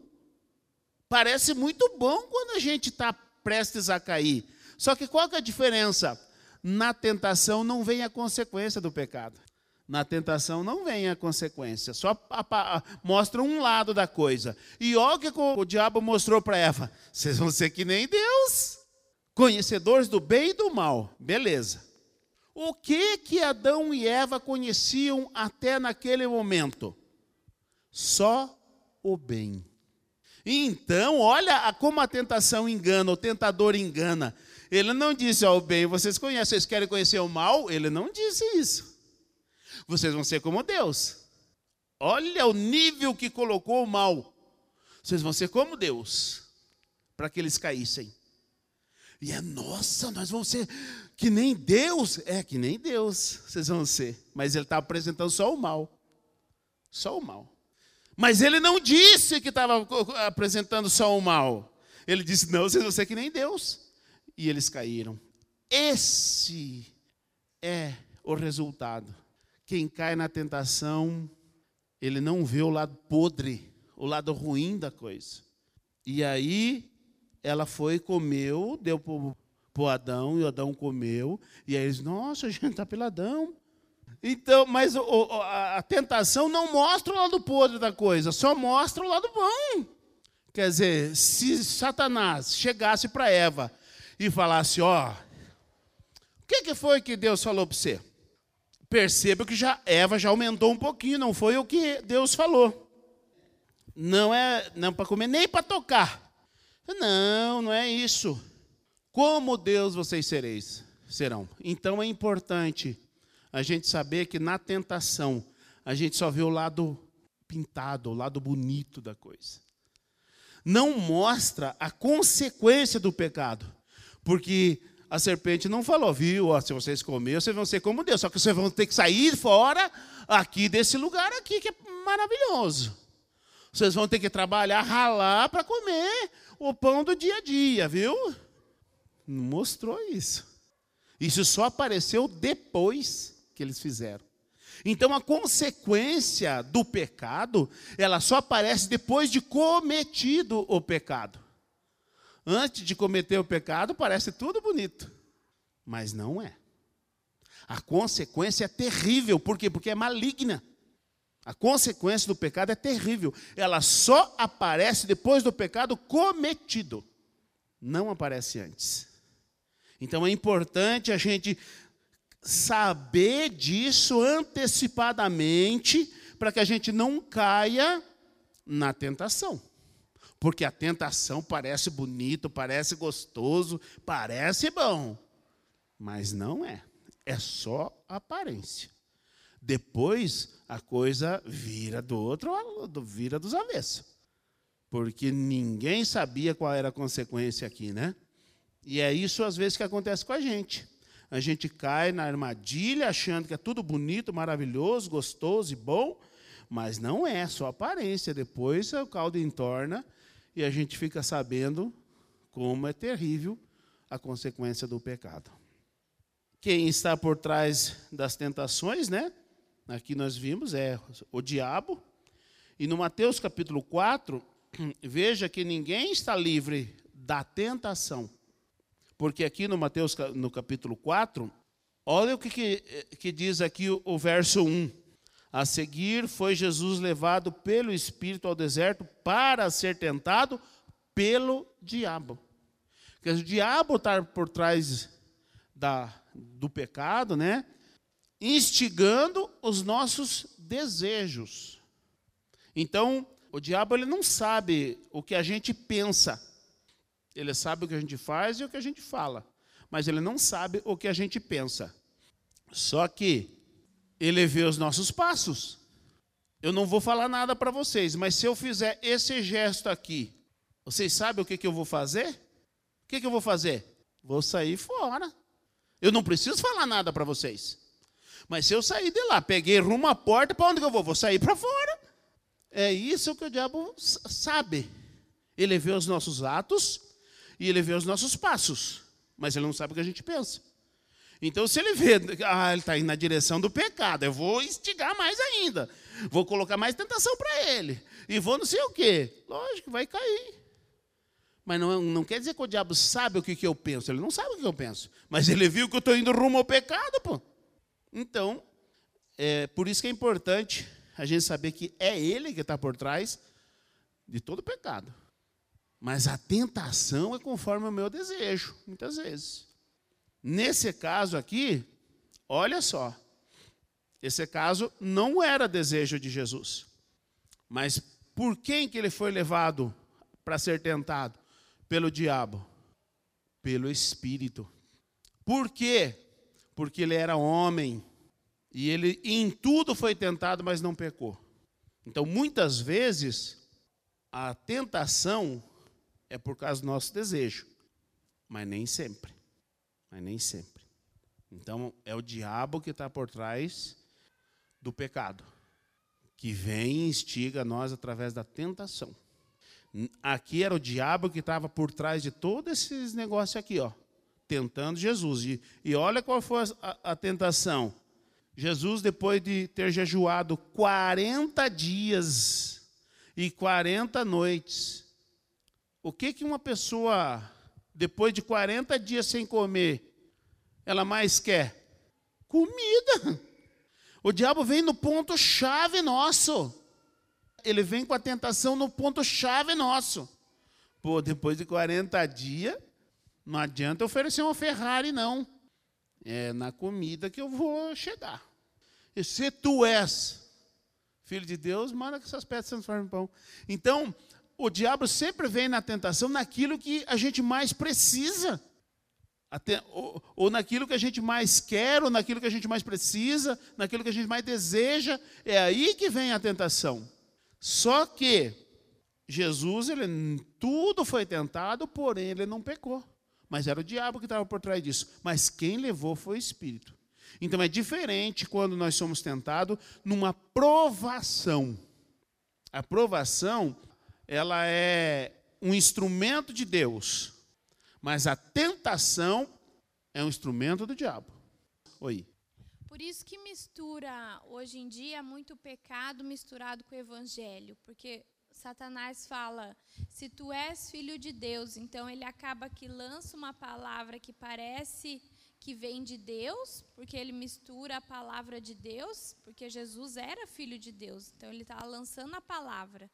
Parece 1.10 1.54
muito 1.54 1.98
bom 1.98 2.22
quando 2.24 2.56
a 2.56 2.60
gente 2.60 2.90
está 2.90 3.12
prestes 3.44 3.90
a 3.90 4.00
cair. 4.00 4.46
Só 4.78 4.96
que 4.96 5.08
qual 5.08 5.28
que 5.28 5.36
é 5.36 5.40
a 5.40 5.42
diferença? 5.42 6.20
Na 6.64 6.94
tentação 6.94 7.64
não 7.64 7.84
vem 7.84 8.04
a 8.04 8.10
consequência 8.10 8.80
do 8.80 8.92
pecado. 8.92 9.40
Na 9.88 10.06
tentação 10.06 10.64
não 10.64 10.86
vem 10.86 11.10
a 11.10 11.18
consequência, 11.18 11.94
só 11.94 12.18
a, 12.30 12.46
a, 12.50 12.84
mostra 13.04 13.42
um 13.44 13.60
lado 13.60 13.94
da 13.94 14.08
coisa. 14.08 14.56
E 14.80 14.96
olha 14.96 15.16
o 15.16 15.20
que 15.20 15.32
o 15.38 15.66
diabo 15.66 16.00
mostrou 16.00 16.42
para 16.42 16.56
Eva: 16.56 16.90
vocês 17.12 17.38
vão 17.38 17.52
ser 17.52 17.72
que 17.72 17.84
nem 17.84 18.08
Deus, 18.08 18.78
conhecedores 19.34 20.08
do 20.08 20.22
bem 20.22 20.52
e 20.52 20.54
do 20.54 20.74
mal. 20.74 21.14
Beleza. 21.20 21.91
O 22.54 22.74
que 22.74 23.18
que 23.18 23.42
Adão 23.42 23.94
e 23.94 24.08
Eva 24.08 24.40
conheciam 24.40 25.30
até 25.34 25.80
naquele 25.80 26.28
momento? 26.28 26.96
Só 27.90 28.58
o 29.02 29.16
bem. 29.16 29.66
Então, 30.46 31.20
olha 31.20 31.72
como 31.74 32.00
a 32.00 32.08
tentação 32.08 32.68
engana, 32.68 33.12
o 33.12 33.18
tentador 33.18 33.76
engana. 33.76 34.36
Ele 34.70 34.94
não 34.94 35.14
disse 35.14 35.46
ao 35.46 35.62
bem, 35.62 35.86
vocês 35.86 36.18
conhecem, 36.18 36.46
vocês 36.46 36.66
querem 36.66 36.88
conhecer 36.88 37.20
o 37.20 37.28
mal? 37.28 37.70
Ele 37.70 37.90
não 37.90 38.12
disse 38.12 38.44
isso. 38.58 38.96
Vocês 39.88 40.14
vão 40.14 40.24
ser 40.24 40.42
como 40.42 40.64
Deus. 40.64 41.18
Olha 42.00 42.48
o 42.48 42.54
nível 42.54 43.14
que 43.14 43.30
colocou 43.30 43.84
o 43.84 43.88
mal. 43.88 44.34
Vocês 45.04 45.22
vão 45.22 45.34
ser 45.34 45.50
como 45.50 45.76
Deus, 45.76 46.44
para 47.16 47.30
que 47.30 47.40
eles 47.40 47.58
caíssem. 47.58 48.14
E 49.22 49.32
é, 49.32 49.42
nossa, 49.42 50.10
nós 50.10 50.30
vamos 50.30 50.48
ser 50.48 50.68
que 51.16 51.30
nem 51.30 51.56
Deus. 51.56 52.20
É, 52.26 52.44
que 52.44 52.58
nem 52.58 52.80
Deus 52.80 53.40
vocês 53.48 53.68
vão 53.68 53.86
ser. 53.86 54.18
Mas 54.34 54.56
ele 54.56 54.64
está 54.64 54.78
apresentando 54.78 55.30
só 55.30 55.54
o 55.54 55.58
mal. 55.58 56.00
Só 56.90 57.18
o 57.18 57.24
mal. 57.24 57.52
Mas 58.16 58.42
ele 58.42 58.60
não 58.60 58.80
disse 58.80 59.40
que 59.40 59.50
estava 59.50 59.88
apresentando 60.26 60.90
só 60.90 61.18
o 61.18 61.22
mal. 61.22 61.74
Ele 62.06 62.24
disse: 62.24 62.52
não, 62.52 62.64
vocês 62.64 62.84
vão 62.84 62.92
ser 62.92 63.06
que 63.06 63.16
nem 63.16 63.32
Deus. 63.32 63.80
E 64.38 64.50
eles 64.50 64.70
caíram. 64.70 65.20
Esse 65.70 66.86
é 67.62 67.94
o 68.24 68.34
resultado. 68.34 69.16
Quem 69.66 69.88
cai 69.88 70.16
na 70.16 70.28
tentação, 70.28 71.30
ele 72.02 72.20
não 72.20 72.46
vê 72.46 72.62
o 72.62 72.70
lado 72.70 72.96
podre, 73.08 73.72
o 73.96 74.06
lado 74.06 74.34
ruim 74.34 74.78
da 74.78 74.92
coisa. 74.92 75.42
E 76.06 76.24
aí 76.24 76.92
ela 77.44 77.66
foi, 77.66 78.00
comeu, 78.00 78.78
deu 78.82 79.00
o 79.78 79.88
Adão, 79.88 80.40
e 80.40 80.46
Adão 80.46 80.74
comeu, 80.74 81.40
e 81.68 81.78
aí 81.78 81.84
eles, 81.84 82.02
nossa, 82.02 82.48
a 82.48 82.50
gente 82.50 82.66
está 82.68 82.86
peladão. 82.86 83.54
Então, 84.22 84.66
mas 84.66 84.96
o, 84.96 85.42
a, 85.42 85.82
tentação 85.82 86.48
não 86.48 86.72
mostra 86.72 87.14
o 87.14 87.16
lado 87.16 87.40
podre 87.42 87.80
da 87.80 87.92
coisa, 87.92 88.32
só 88.32 88.54
mostra 88.54 89.04
o 89.04 89.08
lado 89.08 89.30
bom. 89.34 89.86
Quer 90.54 90.70
dizer, 90.70 91.16
se 91.16 91.64
Satanás 91.64 92.56
chegasse 92.56 93.08
para 93.08 93.30
Eva 93.30 93.72
e 94.20 94.30
falasse, 94.30 94.82
ó, 94.82 95.10
o 95.12 95.16
que, 96.48 96.64
que 96.64 96.76
foi 96.76 97.02
que 97.02 97.16
Deus 97.16 97.42
falou 97.42 97.66
para 97.66 97.76
você? 97.76 98.00
Perceba 98.90 99.46
que 99.46 99.56
já 99.56 99.80
Eva 99.86 100.20
já 100.20 100.30
aumentou 100.30 100.72
um 100.72 100.78
pouquinho, 100.78 101.18
não 101.18 101.34
foi 101.34 101.58
o 101.58 101.66
que 101.66 102.02
Deus 102.02 102.36
falou. 102.36 102.92
Não 103.96 104.34
é 104.36 104.70
não 104.76 104.92
para 104.94 105.06
comer 105.06 105.28
nem 105.28 105.48
para 105.48 105.64
tocar. 105.64 106.30
Não, 107.00 107.62
não 107.62 107.72
é 107.72 107.88
isso. 107.88 108.40
Como 109.12 109.58
Deus 109.58 109.96
vocês 109.96 110.26
sereis, 110.26 110.84
serão. 111.08 111.48
Então 111.64 112.02
é 112.02 112.06
importante 112.06 112.98
a 113.52 113.62
gente 113.62 113.88
saber 113.88 114.28
que 114.28 114.40
na 114.40 114.58
tentação 114.58 115.46
a 115.84 115.94
gente 115.94 116.16
só 116.16 116.32
vê 116.32 116.42
o 116.42 116.50
lado 116.50 116.98
pintado, 117.48 118.12
o 118.12 118.14
lado 118.14 118.40
bonito 118.40 119.02
da 119.02 119.14
coisa. 119.14 119.60
Não 120.64 120.98
mostra 120.98 121.76
a 121.80 121.92
consequência 121.92 123.00
do 123.00 123.12
pecado. 123.12 123.66
Porque 124.24 124.82
a 125.10 125.20
serpente 125.20 125.68
não 125.68 125.84
falou, 125.84 126.14
viu, 126.14 126.48
ó, 126.48 126.62
se 126.62 126.72
vocês 126.72 127.02
comerem, 127.02 127.42
vocês 127.42 127.56
vão 127.56 127.66
ser 127.66 127.82
como 127.82 128.04
Deus, 128.04 128.22
só 128.22 128.30
que 128.30 128.40
vocês 128.40 128.56
vão 128.56 128.70
ter 128.70 128.86
que 128.86 128.94
sair 128.94 129.36
fora 129.36 129.92
aqui 130.28 130.70
desse 130.70 130.98
lugar 130.98 131.32
aqui 131.34 131.60
que 131.60 131.68
é 131.68 131.76
maravilhoso. 132.06 132.96
Vocês 133.74 133.94
vão 133.94 134.08
ter 134.08 134.20
que 134.20 134.30
trabalhar, 134.30 134.82
ralar 134.82 135.50
para 135.50 135.64
comer 135.64 136.30
o 136.60 136.74
pão 136.74 137.04
do 137.04 137.16
dia 137.16 137.38
a 137.38 137.42
dia, 137.42 137.88
viu? 137.88 138.16
Não 139.26 139.44
mostrou 139.44 140.00
isso. 140.10 140.46
Isso 141.20 141.46
só 141.46 141.66
apareceu 141.66 142.28
depois 142.28 143.36
que 143.54 143.62
eles 143.62 143.80
fizeram. 143.80 144.26
Então 144.84 145.14
a 145.14 145.22
consequência 145.22 146.62
do 146.64 146.84
pecado, 146.84 147.70
ela 147.98 148.20
só 148.20 148.38
aparece 148.38 148.90
depois 148.90 149.30
de 149.30 149.40
cometido 149.42 150.66
o 150.68 150.82
pecado. 150.82 151.40
Antes 152.46 152.84
de 152.84 152.96
cometer 152.96 153.38
o 153.38 153.44
pecado, 153.44 153.94
parece 153.94 154.32
tudo 154.32 154.62
bonito, 154.62 155.12
mas 155.86 156.12
não 156.12 156.42
é. 156.42 156.56
A 157.68 157.80
consequência 157.80 158.66
é 158.66 158.68
terrível, 158.68 159.40
por 159.40 159.58
quê? 159.58 159.70
Porque 159.70 159.92
é 159.92 159.96
maligna. 159.96 160.64
A 161.46 161.54
consequência 161.54 162.28
do 162.28 162.36
pecado 162.36 162.72
é 162.72 162.76
terrível. 162.76 163.34
Ela 163.56 163.82
só 163.82 164.34
aparece 164.38 165.08
depois 165.08 165.44
do 165.44 165.52
pecado 165.52 165.96
cometido. 165.96 167.04
Não 167.80 168.10
aparece 168.10 168.60
antes. 168.60 169.08
Então 170.02 170.26
é 170.26 170.32
importante 170.32 171.12
a 171.12 171.18
gente 171.18 171.56
saber 172.42 173.50
disso 173.50 174.20
antecipadamente 174.20 176.12
para 176.40 176.52
que 176.52 176.60
a 176.60 176.66
gente 176.66 176.92
não 176.92 177.22
caia 177.22 178.04
na 178.66 178.92
tentação. 178.94 179.62
Porque 180.40 180.66
a 180.66 180.72
tentação 180.72 181.44
parece 181.44 181.92
bonito, 181.92 182.50
parece 182.50 182.96
gostoso, 182.96 183.80
parece 184.04 184.72
bom, 184.72 185.16
mas 186.00 186.34
não 186.34 186.66
é. 186.66 186.84
É 187.24 187.38
só 187.38 187.96
aparência. 188.10 188.90
Depois 189.62 190.58
a 190.68 190.80
coisa 190.80 191.40
vira 191.46 192.02
do 192.02 192.18
outro, 192.18 192.52
vira 193.04 193.38
dos 193.38 193.54
avessos. 193.54 194.04
Porque 194.90 195.32
ninguém 195.32 196.04
sabia 196.04 196.56
qual 196.56 196.74
era 196.74 196.88
a 196.88 196.92
consequência 196.92 197.68
aqui, 197.68 197.94
né? 197.94 198.16
E 198.86 199.00
é 199.00 199.14
isso 199.14 199.44
às 199.44 199.56
vezes 199.56 199.78
que 199.78 199.84
acontece 199.84 200.26
com 200.26 200.34
a 200.34 200.40
gente. 200.40 200.88
A 201.30 201.40
gente 201.40 201.70
cai 201.70 202.12
na 202.12 202.24
armadilha 202.24 203.08
achando 203.08 203.48
que 203.48 203.54
é 203.54 203.58
tudo 203.58 203.82
bonito, 203.82 204.34
maravilhoso, 204.34 205.10
gostoso 205.10 205.72
e 205.72 205.76
bom, 205.76 206.20
mas 206.70 206.98
não 206.98 207.26
é, 207.26 207.48
só 207.48 207.68
aparência. 207.68 208.34
Depois 208.34 208.92
o 208.94 209.06
caldo 209.06 209.38
entorna 209.38 210.06
e 210.56 210.64
a 210.64 210.70
gente 210.70 210.98
fica 210.98 211.24
sabendo 211.24 211.94
como 212.52 212.88
é 212.88 212.94
terrível 212.94 213.58
a 214.10 214.20
consequência 214.20 214.88
do 214.88 215.00
pecado. 215.00 215.50
Quem 216.60 216.88
está 216.88 217.16
por 217.16 217.38
trás 217.38 217.96
das 218.12 218.36
tentações, 218.36 219.08
né? 219.08 219.32
aqui 219.88 220.16
nós 220.16 220.38
vimos, 220.38 220.74
é 220.74 221.00
o 221.32 221.42
diabo. 221.42 222.02
E 222.80 222.88
no 222.88 222.98
Mateus 222.98 223.40
capítulo 223.40 223.82
4, 223.82 224.44
veja 225.02 225.50
que 225.50 225.64
ninguém 225.64 226.12
está 226.12 226.36
livre 226.36 226.96
da 227.14 227.44
tentação. 227.44 228.30
Porque 229.22 229.44
aqui 229.44 229.68
no 229.68 229.78
Mateus 229.78 230.18
no 230.34 230.50
capítulo 230.50 230.96
4, 230.96 231.54
olha 232.04 232.34
o 232.34 232.40
que, 232.40 232.50
que, 232.50 233.06
que 233.20 233.32
diz 233.32 233.62
aqui 233.62 233.88
o, 233.88 234.02
o 234.04 234.18
verso 234.18 234.64
1. 234.64 234.90
A 235.54 235.64
seguir 235.64 236.28
foi 236.28 236.56
Jesus 236.56 237.00
levado 237.00 237.52
pelo 237.52 237.94
Espírito 237.94 238.48
ao 238.48 238.56
deserto 238.56 239.06
para 239.24 239.70
ser 239.70 239.96
tentado 239.96 240.60
pelo 241.14 241.68
diabo. 241.80 242.40
Porque 243.14 243.30
o 243.30 243.44
diabo 243.44 243.98
está 243.98 244.24
por 244.24 244.50
trás 244.50 245.08
da, 245.76 246.12
do 246.34 246.68
pecado, 246.68 247.38
né? 247.38 247.64
instigando 248.42 249.52
os 249.62 249.84
nossos 249.84 250.48
desejos. 250.58 251.80
Então, 252.76 253.28
o 253.52 253.60
diabo 253.60 253.96
ele 253.96 254.06
não 254.06 254.24
sabe 254.24 254.98
o 255.12 255.22
que 255.22 255.36
a 255.36 255.44
gente 255.44 255.76
pensa. 255.76 256.42
Ele 257.36 257.54
sabe 257.54 257.86
o 257.86 257.88
que 257.88 257.96
a 257.96 258.00
gente 258.00 258.18
faz 258.18 258.60
e 258.60 258.64
o 258.64 258.70
que 258.70 258.78
a 258.78 258.82
gente 258.82 259.02
fala, 259.02 259.46
mas 259.90 260.08
ele 260.08 260.20
não 260.20 260.38
sabe 260.38 260.82
o 260.86 260.98
que 260.98 261.08
a 261.08 261.14
gente 261.14 261.40
pensa. 261.40 261.94
Só 262.72 263.08
que 263.08 263.50
ele 264.20 264.46
vê 264.46 264.64
os 264.64 264.78
nossos 264.78 265.12
passos. 265.12 265.80
Eu 266.62 266.72
não 266.72 266.86
vou 266.86 267.02
falar 267.02 267.28
nada 267.28 267.56
para 267.56 267.72
vocês, 267.72 268.16
mas 268.16 268.36
se 268.36 268.46
eu 268.46 268.56
fizer 268.56 269.00
esse 269.02 269.42
gesto 269.42 269.90
aqui, 269.90 270.32
vocês 270.86 271.12
sabem 271.12 271.42
o 271.42 271.46
que, 271.46 271.58
que 271.58 271.66
eu 271.66 271.74
vou 271.74 271.86
fazer? 271.86 272.28
O 272.28 273.08
que, 273.08 273.20
que 273.20 273.26
eu 273.26 273.32
vou 273.32 273.42
fazer? 273.42 273.86
Vou 274.24 274.42
sair 274.42 274.78
fora. 274.78 275.32
Eu 276.02 276.12
não 276.12 276.24
preciso 276.24 276.58
falar 276.58 276.86
nada 276.86 277.12
para 277.12 277.24
vocês. 277.24 277.80
Mas 278.48 278.66
se 278.66 278.74
eu 278.74 278.82
sair 278.82 279.12
de 279.12 279.24
lá, 279.24 279.42
peguei 279.42 279.80
rumo 279.80 280.08
à 280.08 280.16
porta, 280.16 280.54
para 280.54 280.68
onde 280.68 280.80
que 280.80 280.86
eu 280.86 280.92
vou? 280.92 281.04
Vou 281.04 281.16
sair 281.16 281.40
para 281.40 281.56
fora. 281.56 282.00
É 282.70 282.92
isso 282.92 283.36
que 283.36 283.46
o 283.46 283.50
diabo 283.50 283.94
sabe. 283.98 284.90
Ele 285.58 285.78
vê 285.78 285.92
os 285.92 286.08
nossos 286.08 286.44
atos 286.44 287.02
e 287.62 287.70
ele 287.70 287.84
vê 287.84 287.94
os 287.94 288.06
nossos 288.06 288.36
passos, 288.36 289.04
mas 289.38 289.56
ele 289.56 289.68
não 289.68 289.72
sabe 289.72 289.92
o 289.92 289.94
que 289.94 290.02
a 290.02 290.04
gente 290.04 290.24
pensa. 290.24 290.60
Então, 291.40 291.68
se 291.68 291.80
ele 291.80 291.94
vê, 291.94 292.16
ah, 292.44 292.72
ele 292.72 292.80
está 292.80 292.98
indo 292.98 293.06
na 293.06 293.14
direção 293.14 293.62
do 293.62 293.70
pecado, 293.70 294.24
eu 294.24 294.34
vou 294.34 294.64
instigar 294.64 295.16
mais 295.16 295.40
ainda, 295.40 295.88
vou 296.32 296.44
colocar 296.44 296.76
mais 296.76 296.96
tentação 296.96 297.38
para 297.38 297.70
ele, 297.70 298.02
e 298.28 298.40
vou 298.40 298.58
não 298.58 298.66
sei 298.66 298.82
o 298.82 298.90
quê. 298.90 299.44
Lógico, 299.48 299.92
vai 299.92 300.08
cair. 300.08 300.56
Mas 301.64 301.80
não, 301.80 302.02
não 302.02 302.24
quer 302.24 302.40
dizer 302.40 302.56
que 302.56 302.64
o 302.64 302.66
diabo 302.66 302.96
sabe 302.96 303.38
o 303.38 303.44
que, 303.44 303.56
que 303.56 303.68
eu 303.68 303.76
penso, 303.76 304.12
ele 304.12 304.20
não 304.20 304.32
sabe 304.32 304.56
o 304.56 304.58
que 304.58 304.66
eu 304.66 304.74
penso, 304.74 305.12
mas 305.30 305.48
ele 305.48 305.70
viu 305.70 305.88
que 305.88 305.96
eu 305.96 306.00
estou 306.00 306.18
indo 306.18 306.32
rumo 306.32 306.58
ao 306.58 306.66
pecado, 306.66 307.22
pô. 307.22 307.40
Então, 308.12 308.64
é 309.38 309.68
por 309.68 309.88
isso 309.88 310.02
que 310.02 310.08
é 310.08 310.12
importante 310.12 310.88
a 311.16 311.26
gente 311.26 311.44
saber 311.44 311.74
que 311.74 311.94
é 312.00 312.20
Ele 312.20 312.54
que 312.54 312.62
está 312.62 312.76
por 312.76 312.98
trás 312.98 313.40
de 314.28 314.40
todo 314.40 314.64
pecado. 314.64 315.21
Mas 316.02 316.28
a 316.28 316.36
tentação 316.36 317.36
é 317.36 317.40
conforme 317.40 317.88
o 317.88 317.92
meu 317.92 318.10
desejo, 318.10 318.76
muitas 318.88 319.18
vezes. 319.18 319.68
Nesse 320.42 320.92
caso 320.92 321.38
aqui, 321.38 321.86
olha 322.50 322.82
só. 322.82 323.16
Esse 324.20 324.48
caso 324.48 324.92
não 325.00 325.44
era 325.44 325.68
desejo 325.68 326.20
de 326.20 326.28
Jesus. 326.28 326.88
Mas 327.70 328.00
por 328.34 328.58
quem 328.58 328.90
que 328.90 328.98
ele 328.98 329.12
foi 329.12 329.30
levado 329.30 329.94
para 330.44 330.58
ser 330.58 330.82
tentado 330.82 331.38
pelo 331.88 332.10
diabo? 332.10 332.66
Pelo 333.62 333.88
Espírito. 333.88 334.68
Por 335.46 335.70
quê? 335.70 336.18
Porque 336.76 337.04
ele 337.04 337.14
era 337.14 337.36
homem 337.36 338.04
e 338.72 338.90
ele 338.90 339.22
em 339.24 339.52
tudo 339.52 339.94
foi 339.94 340.16
tentado, 340.16 340.64
mas 340.64 340.82
não 340.82 340.96
pecou. 340.96 341.40
Então, 342.08 342.26
muitas 342.26 342.80
vezes, 342.80 343.70
a 344.32 344.56
tentação 344.56 345.62
é 346.32 346.38
por 346.38 346.56
causa 346.56 346.80
do 346.80 346.88
nosso 346.88 347.14
desejo, 347.14 347.68
mas 348.48 348.66
nem 348.66 348.86
sempre. 348.86 349.34
Mas 350.10 350.24
nem 350.24 350.40
sempre. 350.40 350.82
Então, 351.52 351.94
é 352.06 352.16
o 352.16 352.22
diabo 352.22 352.80
que 352.80 352.92
está 352.92 353.10
por 353.10 353.30
trás 353.30 353.98
do 354.82 354.94
pecado, 354.94 355.44
que 356.38 356.54
vem 356.54 357.02
e 357.02 357.10
instiga 357.10 357.66
nós 357.66 357.92
através 357.92 358.32
da 358.32 358.46
tentação. 358.46 359.14
Aqui 360.24 360.64
era 360.64 360.74
o 360.74 360.80
diabo 360.80 361.30
que 361.30 361.40
estava 361.40 361.68
por 361.68 361.92
trás 361.92 362.24
de 362.24 362.32
todos 362.32 362.72
esses 362.72 363.14
negócios 363.14 363.58
aqui, 363.58 363.80
ó, 363.80 363.92
tentando 364.48 364.98
Jesus. 364.98 365.44
E, 365.44 365.62
e 365.84 365.94
olha 365.96 366.22
qual 366.22 366.42
foi 366.42 366.64
a, 366.82 367.12
a 367.12 367.16
tentação. 367.16 367.94
Jesus, 368.56 369.02
depois 369.02 369.42
de 369.42 369.68
ter 369.68 369.92
jejuado 369.92 370.56
40 370.56 371.68
dias 371.68 372.82
e 373.36 373.52
40 373.52 374.24
noites, 374.24 375.11
o 376.04 376.12
que, 376.12 376.34
que 376.34 376.44
uma 376.44 376.58
pessoa, 376.58 377.42
depois 377.94 378.34
de 378.34 378.42
40 378.42 378.98
dias 378.98 379.28
sem 379.28 379.46
comer, 379.46 380.12
ela 380.86 381.06
mais 381.06 381.40
quer? 381.40 381.76
Comida. 382.48 383.40
O 384.24 384.32
diabo 384.32 384.64
vem 384.64 384.82
no 384.82 384.94
ponto-chave 384.94 386.02
nosso. 386.02 386.74
Ele 387.64 387.84
vem 387.84 388.06
com 388.06 388.14
a 388.14 388.20
tentação 388.20 388.76
no 388.76 388.90
ponto-chave 388.90 389.76
nosso. 389.76 390.28
Pô, 391.02 391.22
depois 391.22 391.58
de 391.58 391.66
40 391.66 392.26
dias, 392.28 392.78
não 393.46 393.60
adianta 393.60 394.06
oferecer 394.06 394.42
uma 394.42 394.54
Ferrari, 394.54 395.12
não. 395.12 395.46
É 396.24 396.54
na 396.54 396.72
comida 396.72 397.30
que 397.30 397.42
eu 397.42 397.50
vou 397.50 397.96
chegar. 397.96 398.44
E 399.16 399.24
se 399.24 399.50
tu 399.50 399.86
és 399.86 400.40
filho 401.24 401.46
de 401.46 401.58
Deus, 401.58 401.92
manda 401.92 402.20
que 402.20 402.26
essas 402.26 402.44
pedras 402.44 402.66
se 402.66 402.72
transformem 402.72 403.06
em 403.06 403.10
pão. 403.10 403.30
Então, 403.68 404.14
o 404.62 404.70
diabo 404.70 405.08
sempre 405.08 405.48
vem 405.48 405.68
na 405.68 405.82
tentação 405.82 406.30
naquilo 406.30 406.78
que 406.78 407.04
a 407.08 407.18
gente 407.18 407.42
mais 407.42 407.74
precisa. 407.74 408.62
Até, 409.50 409.84
ou, 409.90 410.24
ou, 410.36 410.50
naquilo 410.50 410.88
que 410.88 410.94
a 410.94 410.98
gente 410.98 411.20
mais 411.20 411.60
quer, 411.60 412.02
ou 412.02 412.10
naquilo 412.10 412.40
que 412.40 412.48
a 412.48 412.52
gente 412.52 412.68
mais 412.68 412.82
precisa, 412.82 413.60
naquilo 413.76 414.04
que 414.04 414.10
a 414.10 414.14
gente 414.14 414.28
mais 414.28 414.44
deseja, 414.44 415.20
é 415.44 415.58
aí 415.58 415.94
que 415.96 416.10
vem 416.10 416.32
a 416.32 416.40
tentação. 416.40 417.06
Só 417.60 418.06
que 418.06 418.54
Jesus, 419.28 419.90
ele 419.90 420.40
tudo 420.60 421.04
foi 421.04 421.26
tentado, 421.26 421.88
porém 421.88 422.30
ele 422.30 422.46
não 422.46 422.62
pecou. 422.62 423.04
Mas 423.50 423.68
era 423.68 423.82
o 423.82 423.84
diabo 423.84 424.20
que 424.20 424.26
estava 424.26 424.46
por 424.46 424.62
trás 424.62 424.82
disso. 424.82 425.10
Mas 425.22 425.50
quem 425.50 425.78
levou 425.78 426.16
foi 426.16 426.38
o 426.38 426.40
Espírito. 426.40 426.96
Então 427.40 427.62
é 427.62 427.68
diferente 427.68 428.46
quando 428.46 428.76
nós 428.78 428.96
somos 428.96 429.22
tentados 429.22 429.78
numa 430.04 430.34
provação. 430.34 431.78
A 432.72 432.82
provação, 432.82 433.76
ela 434.32 434.66
é 434.66 435.32
um 435.62 435.74
instrumento 435.74 436.54
de 436.54 436.66
Deus 436.66 437.42
mas 438.02 438.26
a 438.26 438.36
tentação 438.36 439.48
é 440.14 440.24
um 440.24 440.28
instrumento 440.28 440.86
do 440.86 440.96
diabo. 440.96 441.32
Oi. 442.00 442.26
Por 442.90 443.00
isso 443.00 443.24
que 443.24 443.38
mistura 443.38 444.42
hoje 444.48 444.80
em 444.80 444.88
dia 444.88 445.22
muito 445.22 445.56
pecado 445.56 446.24
misturado 446.24 446.84
com 446.84 446.96
o 446.96 446.98
evangelho, 446.98 447.78
porque 447.86 448.26
Satanás 448.52 449.28
fala: 449.28 449.78
se 450.10 450.28
tu 450.28 450.52
és 450.52 450.90
filho 450.90 451.18
de 451.18 451.32
Deus, 451.32 451.78
então 451.78 452.10
ele 452.10 452.24
acaba 452.24 452.70
que 452.70 452.88
lança 452.88 453.38
uma 453.38 453.54
palavra 453.54 454.20
que 454.20 454.34
parece 454.34 455.22
que 455.60 455.76
vem 455.76 456.04
de 456.04 456.18
Deus, 456.18 456.84
porque 456.96 457.16
ele 457.16 457.32
mistura 457.32 457.98
a 457.98 458.02
palavra 458.02 458.60
de 458.60 458.74
Deus, 458.74 459.36
porque 459.44 459.70
Jesus 459.70 460.18
era 460.18 460.48
filho 460.48 460.80
de 460.80 460.92
Deus, 460.92 461.32
então 461.32 461.50
ele 461.50 461.62
está 461.62 461.86
lançando 461.86 462.34
a 462.34 462.42
palavra 462.42 463.10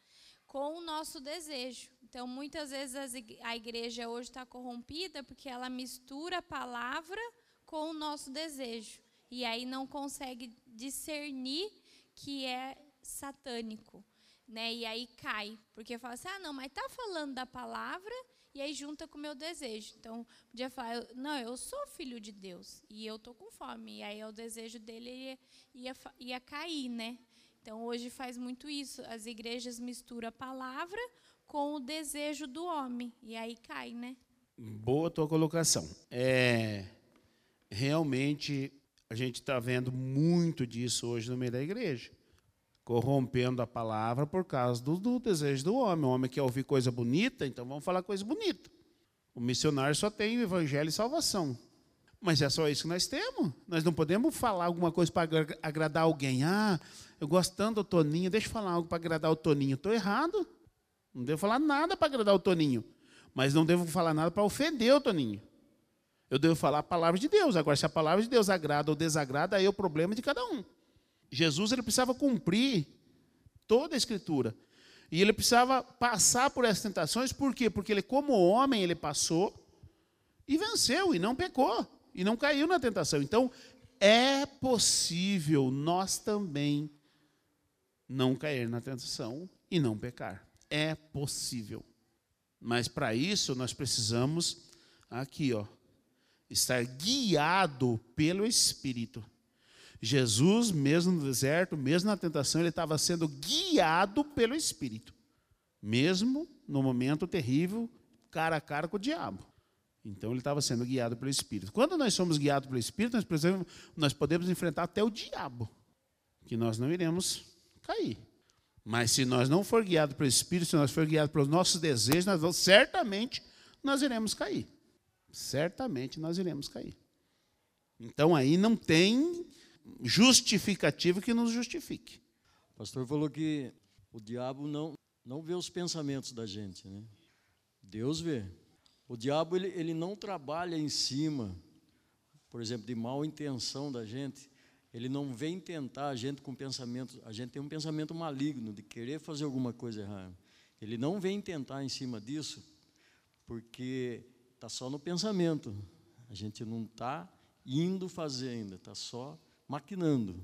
com 0.48 0.78
o 0.78 0.82
nosso 0.82 1.20
desejo. 1.20 1.90
Então, 2.02 2.26
muitas 2.26 2.72
vezes 2.72 2.96
a 3.44 3.56
igreja 3.56 4.08
hoje 4.08 4.30
está 4.30 4.46
corrompida 4.46 5.24
porque 5.24 5.50
ela 5.50 5.70
mistura 5.70 6.38
a 6.38 6.42
palavra 6.42 7.22
com 7.66 7.90
o 7.90 7.94
nosso 7.94 8.32
desejo. 8.32 9.02
E 9.30 9.44
aí 9.44 9.66
não 9.66 9.86
consegue 9.86 10.56
discernir 10.66 11.70
que 12.16 12.46
é 12.46 12.78
satânico. 13.02 14.04
Né? 14.48 14.74
E 14.74 14.86
aí 14.86 15.08
cai. 15.18 15.60
Porque 15.76 15.98
fala 15.98 16.14
assim: 16.14 16.30
ah, 16.30 16.40
não, 16.40 16.54
mas 16.54 16.68
está 16.68 16.88
falando 16.90 17.34
da 17.34 17.46
palavra 17.46 18.14
e 18.54 18.62
aí 18.62 18.74
junta 18.74 19.08
com 19.08 19.18
o 19.18 19.22
meu 19.22 19.36
desejo. 19.36 19.94
Então, 20.00 20.26
podia 20.50 20.70
falar: 20.70 21.06
não, 21.14 21.38
eu 21.38 21.58
sou 21.58 21.86
filho 21.88 22.22
de 22.22 22.32
Deus 22.32 22.82
e 22.90 23.06
eu 23.06 23.18
estou 23.18 23.36
com 23.36 23.52
fome. 23.52 23.98
E 23.98 24.04
aí 24.04 24.24
o 24.24 24.32
desejo 24.32 24.80
dele 24.80 25.10
ia, 25.10 25.40
ia, 25.76 25.96
ia 26.20 26.40
cair, 26.40 26.88
né? 26.88 27.20
Então, 27.68 27.84
hoje 27.84 28.10
faz 28.10 28.38
muito 28.38 28.70
isso. 28.70 29.02
As 29.10 29.26
igrejas 29.26 29.78
misturam 29.78 30.30
a 30.30 30.32
palavra 30.32 31.02
com 31.46 31.76
o 31.76 31.82
desejo 31.82 32.48
do 32.48 32.64
homem. 32.64 33.12
E 33.22 33.36
aí 33.36 33.58
cai, 33.58 33.92
né? 33.92 34.16
Boa 34.58 35.12
tua 35.12 35.28
colocação. 35.28 35.86
É, 36.10 36.86
realmente, 37.70 38.72
a 39.10 39.16
gente 39.16 39.42
está 39.42 39.60
vendo 39.60 39.92
muito 39.92 40.66
disso 40.66 41.08
hoje 41.08 41.30
no 41.30 41.36
meio 41.36 41.52
da 41.52 41.62
igreja. 41.62 42.10
Corrompendo 42.86 43.62
a 43.62 43.68
palavra 43.68 44.26
por 44.26 44.46
causa 44.46 44.82
do, 44.82 44.98
do 44.98 45.20
desejo 45.20 45.66
do 45.66 45.76
homem. 45.76 46.06
O 46.06 46.14
homem 46.14 46.32
quer 46.32 46.44
ouvir 46.44 46.64
coisa 46.64 46.90
bonita, 46.90 47.46
então 47.46 47.66
vamos 47.66 47.84
falar 47.84 48.02
coisa 48.02 48.24
bonita. 48.24 48.72
O 49.36 49.42
missionário 49.42 49.94
só 49.94 50.10
tem 50.10 50.38
o 50.38 50.42
evangelho 50.42 50.88
e 50.88 50.94
salvação. 50.94 51.60
Mas 52.20 52.42
é 52.42 52.50
só 52.50 52.68
isso 52.68 52.84
que 52.84 52.88
nós 52.88 53.08
temos. 53.08 53.52
Nós 53.68 53.84
não 53.84 53.94
podemos 53.94 54.36
falar 54.36 54.66
alguma 54.66 54.92
coisa 54.92 55.12
para 55.12 55.30
agradar 55.62 56.04
alguém. 56.04 56.44
Ah, 56.44 56.80
eu 57.20 57.28
gosto 57.28 57.56
tanto 57.56 57.76
do 57.76 57.84
Toninho, 57.84 58.30
deixa 58.30 58.48
eu 58.48 58.52
falar 58.52 58.72
algo 58.72 58.88
para 58.88 58.98
agradar 58.98 59.32
o 59.32 59.36
Toninho. 59.36 59.76
Estou 59.76 59.94
errado. 59.94 60.48
Não 61.14 61.24
devo 61.24 61.38
falar 61.38 61.60
nada 61.60 61.96
para 61.96 62.08
agradar 62.08 62.34
o 62.34 62.40
Toninho. 62.40 62.84
Mas 63.34 63.54
não 63.54 63.66
devo 63.66 63.86
falar 63.86 64.14
nada 64.14 64.32
para 64.32 64.44
ofender 64.44 64.94
o 64.94 65.02
Toninho. 65.02 65.42
Eu 66.30 66.40
devo 66.40 66.56
falar 66.56 66.80
a 66.80 66.84
palavra 66.84 67.20
de 67.20 67.30
Deus. 67.30 67.56
Agora, 67.56 67.78
se 67.78 67.86
a 67.86 67.90
palavra 67.90 68.22
de 68.24 68.30
Deus 68.30 68.50
agrada 68.50 68.92
ou 68.92 68.96
desagrada, 68.96 69.56
aí 69.56 69.66
é 69.66 69.70
o 69.70 69.74
problema 69.74 70.16
de 70.16 70.22
cada 70.22 70.44
um. 70.44 70.64
Jesus 71.32 71.72
ele 71.72 71.84
precisava 71.84 72.16
cumprir 72.16 72.88
toda 73.68 73.96
a 73.96 73.98
Escritura. 73.98 74.56
E 75.12 75.22
ele 75.22 75.32
precisava 75.32 75.84
passar 75.84 76.50
por 76.50 76.66
essas 76.66 76.84
tentações, 76.84 77.32
por 77.32 77.56
quê? 77.56 77.70
Porque 77.70 77.92
ele, 77.92 78.02
como 78.02 78.34
homem, 78.34 78.84
ele 78.84 78.96
passou 78.96 79.66
e 80.46 80.58
venceu, 80.58 81.16
e 81.16 81.20
não 81.20 81.34
pecou 81.34 81.88
e 82.18 82.24
não 82.24 82.36
caiu 82.36 82.66
na 82.66 82.80
tentação. 82.80 83.22
Então, 83.22 83.52
é 84.00 84.46
possível 84.46 85.70
nós 85.70 86.18
também 86.18 86.90
não 88.10 88.36
cair 88.36 88.68
na 88.68 88.82
tentação 88.82 89.48
e 89.70 89.80
não 89.80 89.96
pecar. 89.96 90.48
É 90.68 90.96
possível. 90.96 91.86
Mas 92.60 92.88
para 92.88 93.14
isso 93.14 93.54
nós 93.54 93.72
precisamos 93.72 94.58
aqui, 95.10 95.54
ó, 95.54 95.66
estar 96.50 96.84
guiado 96.84 98.00
pelo 98.16 98.46
Espírito. 98.46 99.24
Jesus, 100.02 100.72
mesmo 100.72 101.12
no 101.12 101.24
deserto, 101.24 101.78
mesmo 101.78 102.10
na 102.10 102.18
tentação, 102.18 102.62
ele 102.62 102.70
estava 102.70 102.98
sendo 102.98 103.28
guiado 103.28 104.24
pelo 104.24 104.56
Espírito, 104.56 105.14
mesmo 105.82 106.48
no 106.68 106.82
momento 106.84 107.28
terrível, 107.28 107.90
cara 108.30 108.58
a 108.58 108.62
cara 108.62 108.88
com 108.88 108.98
o 108.98 109.00
diabo. 109.00 109.47
Então 110.08 110.32
ele 110.32 110.40
estava 110.40 110.62
sendo 110.62 110.86
guiado 110.86 111.18
pelo 111.18 111.30
Espírito. 111.30 111.74
Quando 111.74 111.98
nós 111.98 112.14
somos 112.14 112.38
guiados 112.38 112.68
pelo 112.68 112.80
Espírito, 112.80 113.18
nós, 113.18 113.26
nós 113.96 114.14
podemos 114.14 114.50
enfrentar 114.50 114.84
até 114.84 115.04
o 115.04 115.10
diabo, 115.10 115.70
que 116.46 116.56
nós 116.56 116.78
não 116.78 116.92
iremos 116.92 117.44
cair. 117.82 118.18
Mas 118.86 119.12
se 119.12 119.26
nós 119.26 119.50
não 119.50 119.66
for 119.66 119.84
guiados 119.84 120.16
pelo 120.16 120.30
Espírito, 120.30 120.70
se 120.70 120.76
nós 120.78 120.92
for 120.92 121.06
guiados 121.06 121.34
pelos 121.34 121.50
nossos 121.50 121.82
desejos, 121.82 122.26
nós 122.26 122.40
vamos, 122.40 122.56
certamente 122.56 123.44
nós 123.84 124.02
iremos 124.02 124.34
cair. 124.34 124.66
Certamente 125.30 126.22
nós 126.22 126.38
iremos 126.38 126.70
cair. 126.70 126.98
Então 128.00 128.34
aí 128.34 128.56
não 128.56 128.78
tem 128.78 129.46
justificativo 130.02 131.22
que 131.22 131.34
nos 131.34 131.52
justifique. 131.52 132.22
O 132.72 132.78
pastor 132.78 133.06
falou 133.06 133.30
que 133.30 133.74
o 134.14 134.22
diabo 134.22 134.68
não, 134.68 134.94
não 135.26 135.42
vê 135.42 135.54
os 135.54 135.70
pensamentos 135.70 136.32
da 136.32 136.46
gente, 136.46 136.88
né? 136.88 137.04
Deus 137.84 138.22
vê. 138.22 138.46
O 139.08 139.16
diabo 139.16 139.56
ele, 139.56 139.68
ele 139.68 139.94
não 139.94 140.16
trabalha 140.16 140.76
em 140.76 140.90
cima, 140.90 141.56
por 142.50 142.62
exemplo, 142.62 142.86
de 142.86 142.94
mal 142.94 143.24
intenção 143.24 143.92
da 143.92 144.06
gente. 144.06 144.50
Ele 144.94 145.08
não 145.08 145.34
vem 145.34 145.60
tentar 145.60 146.10
a 146.10 146.16
gente 146.16 146.42
com 146.42 146.54
pensamento. 146.54 147.22
A 147.24 147.32
gente 147.32 147.52
tem 147.52 147.62
um 147.62 147.70
pensamento 147.70 148.14
maligno 148.14 148.74
de 148.74 148.82
querer 148.82 149.20
fazer 149.20 149.46
alguma 149.46 149.72
coisa 149.72 150.02
errada. 150.02 150.38
Ele 150.82 150.98
não 150.98 151.20
vem 151.20 151.42
tentar 151.42 151.84
em 151.84 151.90
cima 151.90 152.20
disso, 152.20 152.64
porque 153.46 154.24
está 154.56 154.68
só 154.68 154.90
no 154.90 155.00
pensamento. 155.00 155.76
A 156.30 156.34
gente 156.34 156.66
não 156.66 156.84
está 156.84 157.32
indo 157.66 158.10
fazer 158.10 158.50
ainda, 158.50 158.76
está 158.76 158.94
só 158.94 159.40
maquinando. 159.68 160.44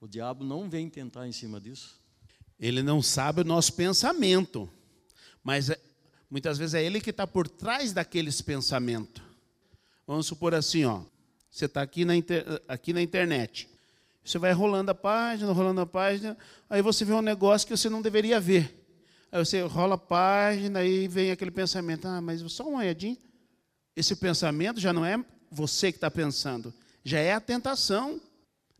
O 0.00 0.06
diabo 0.06 0.44
não 0.44 0.68
vem 0.68 0.88
tentar 0.88 1.26
em 1.26 1.32
cima 1.32 1.60
disso. 1.60 2.00
Ele 2.58 2.82
não 2.82 3.02
sabe 3.02 3.42
o 3.42 3.44
nosso 3.44 3.72
pensamento, 3.74 4.68
mas 5.42 5.70
Muitas 6.30 6.58
vezes 6.58 6.74
é 6.74 6.84
ele 6.84 7.00
que 7.00 7.10
está 7.10 7.26
por 7.26 7.48
trás 7.48 7.92
daqueles 7.92 8.40
pensamentos. 8.40 9.22
Vamos 10.06 10.26
supor 10.26 10.54
assim, 10.54 10.84
ó. 10.84 11.02
Você 11.50 11.66
está 11.66 11.82
aqui, 11.82 12.04
na 12.04 12.14
aqui 12.68 12.92
na 12.92 13.00
internet. 13.00 13.68
Você 14.24 14.38
vai 14.38 14.52
rolando 14.52 14.90
a 14.90 14.94
página, 14.94 15.52
rolando 15.52 15.80
a 15.80 15.86
página, 15.86 16.36
aí 16.68 16.82
você 16.82 17.04
vê 17.04 17.12
um 17.12 17.22
negócio 17.22 17.66
que 17.66 17.76
você 17.76 17.88
não 17.88 18.02
deveria 18.02 18.40
ver. 18.40 18.84
Aí 19.30 19.44
você 19.44 19.62
rola 19.62 19.94
a 19.94 19.98
página 19.98 20.84
e 20.84 21.06
vem 21.06 21.30
aquele 21.30 21.50
pensamento, 21.50 22.06
ah, 22.08 22.20
mas 22.20 22.40
só 22.52 22.68
uma 22.68 22.80
olhadinha. 22.80 23.16
Esse 23.94 24.16
pensamento 24.16 24.80
já 24.80 24.92
não 24.92 25.04
é 25.04 25.24
você 25.50 25.92
que 25.92 25.96
está 25.96 26.10
pensando, 26.10 26.74
já 27.04 27.18
é 27.18 27.32
a 27.32 27.40
tentação. 27.40 28.20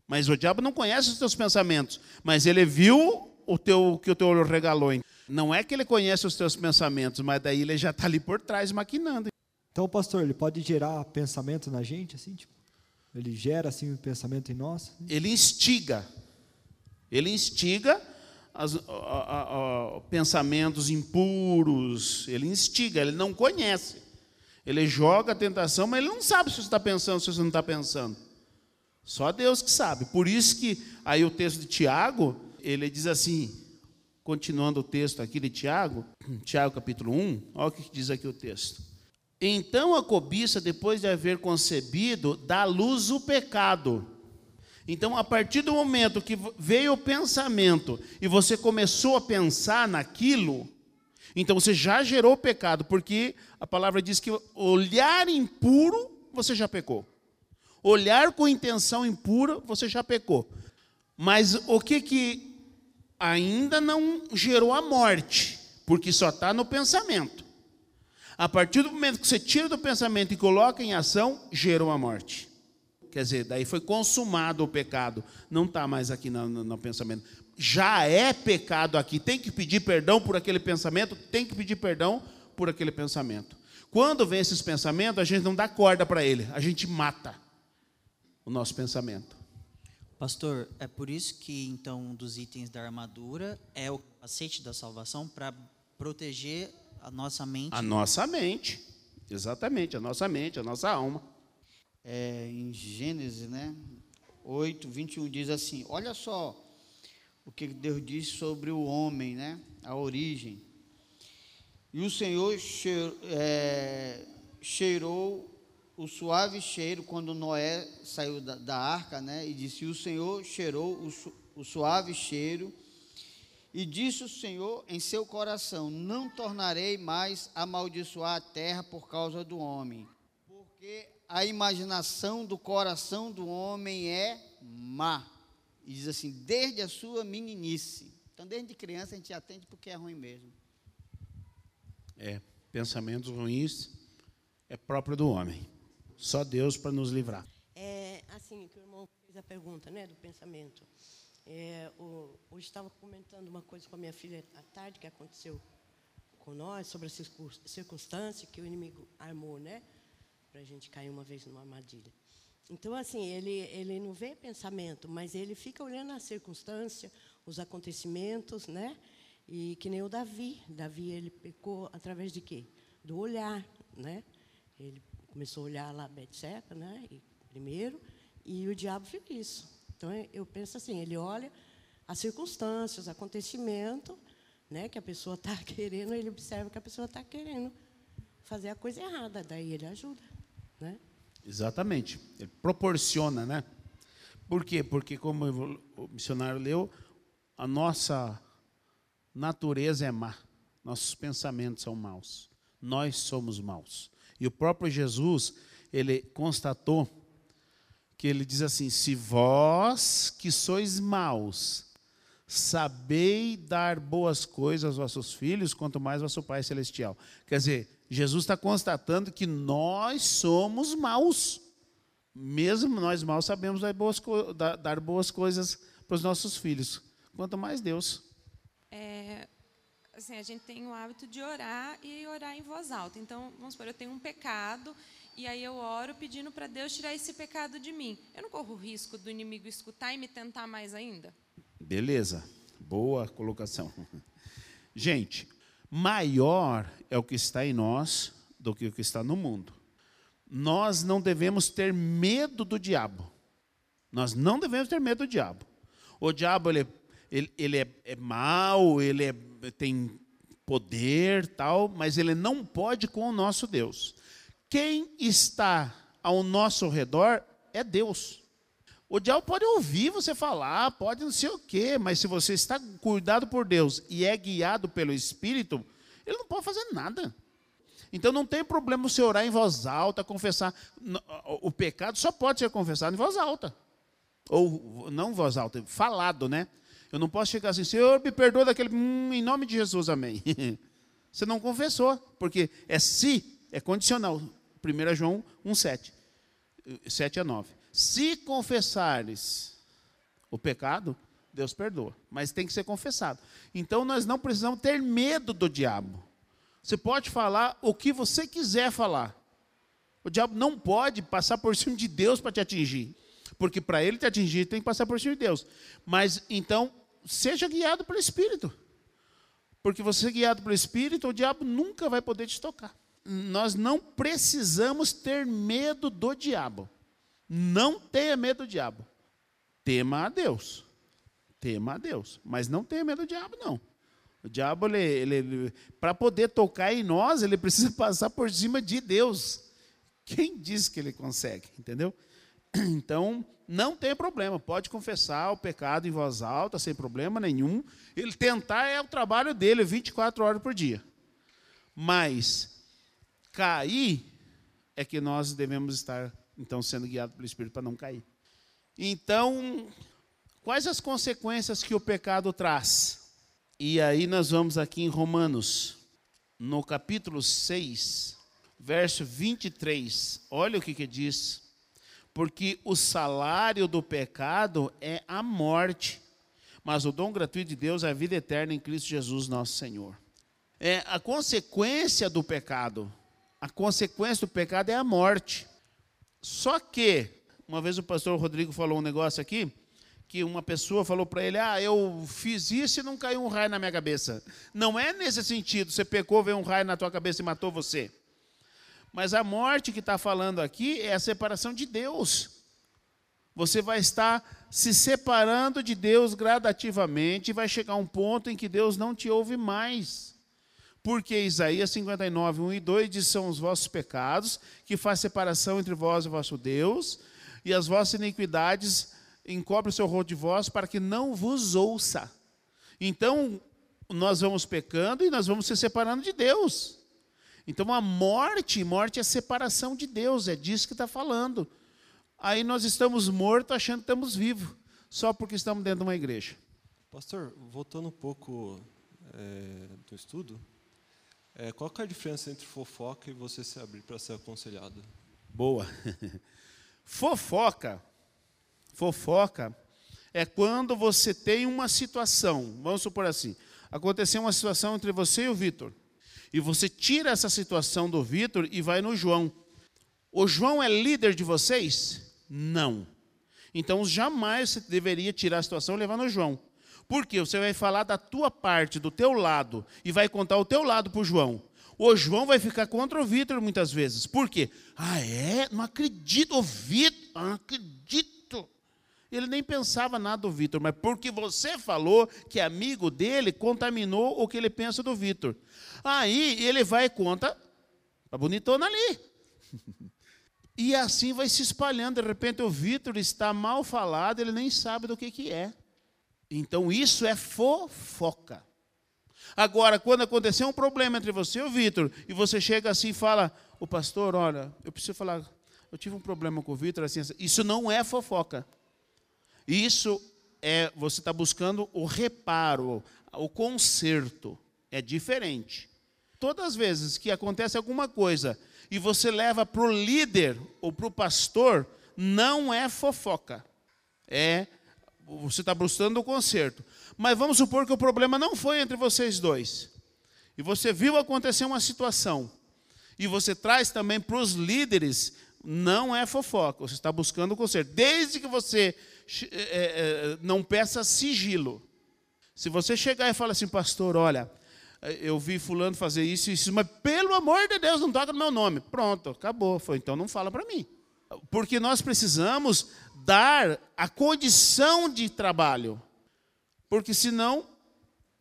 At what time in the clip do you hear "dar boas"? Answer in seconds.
213.57-214.45, 223.81-224.21, 224.81-225.31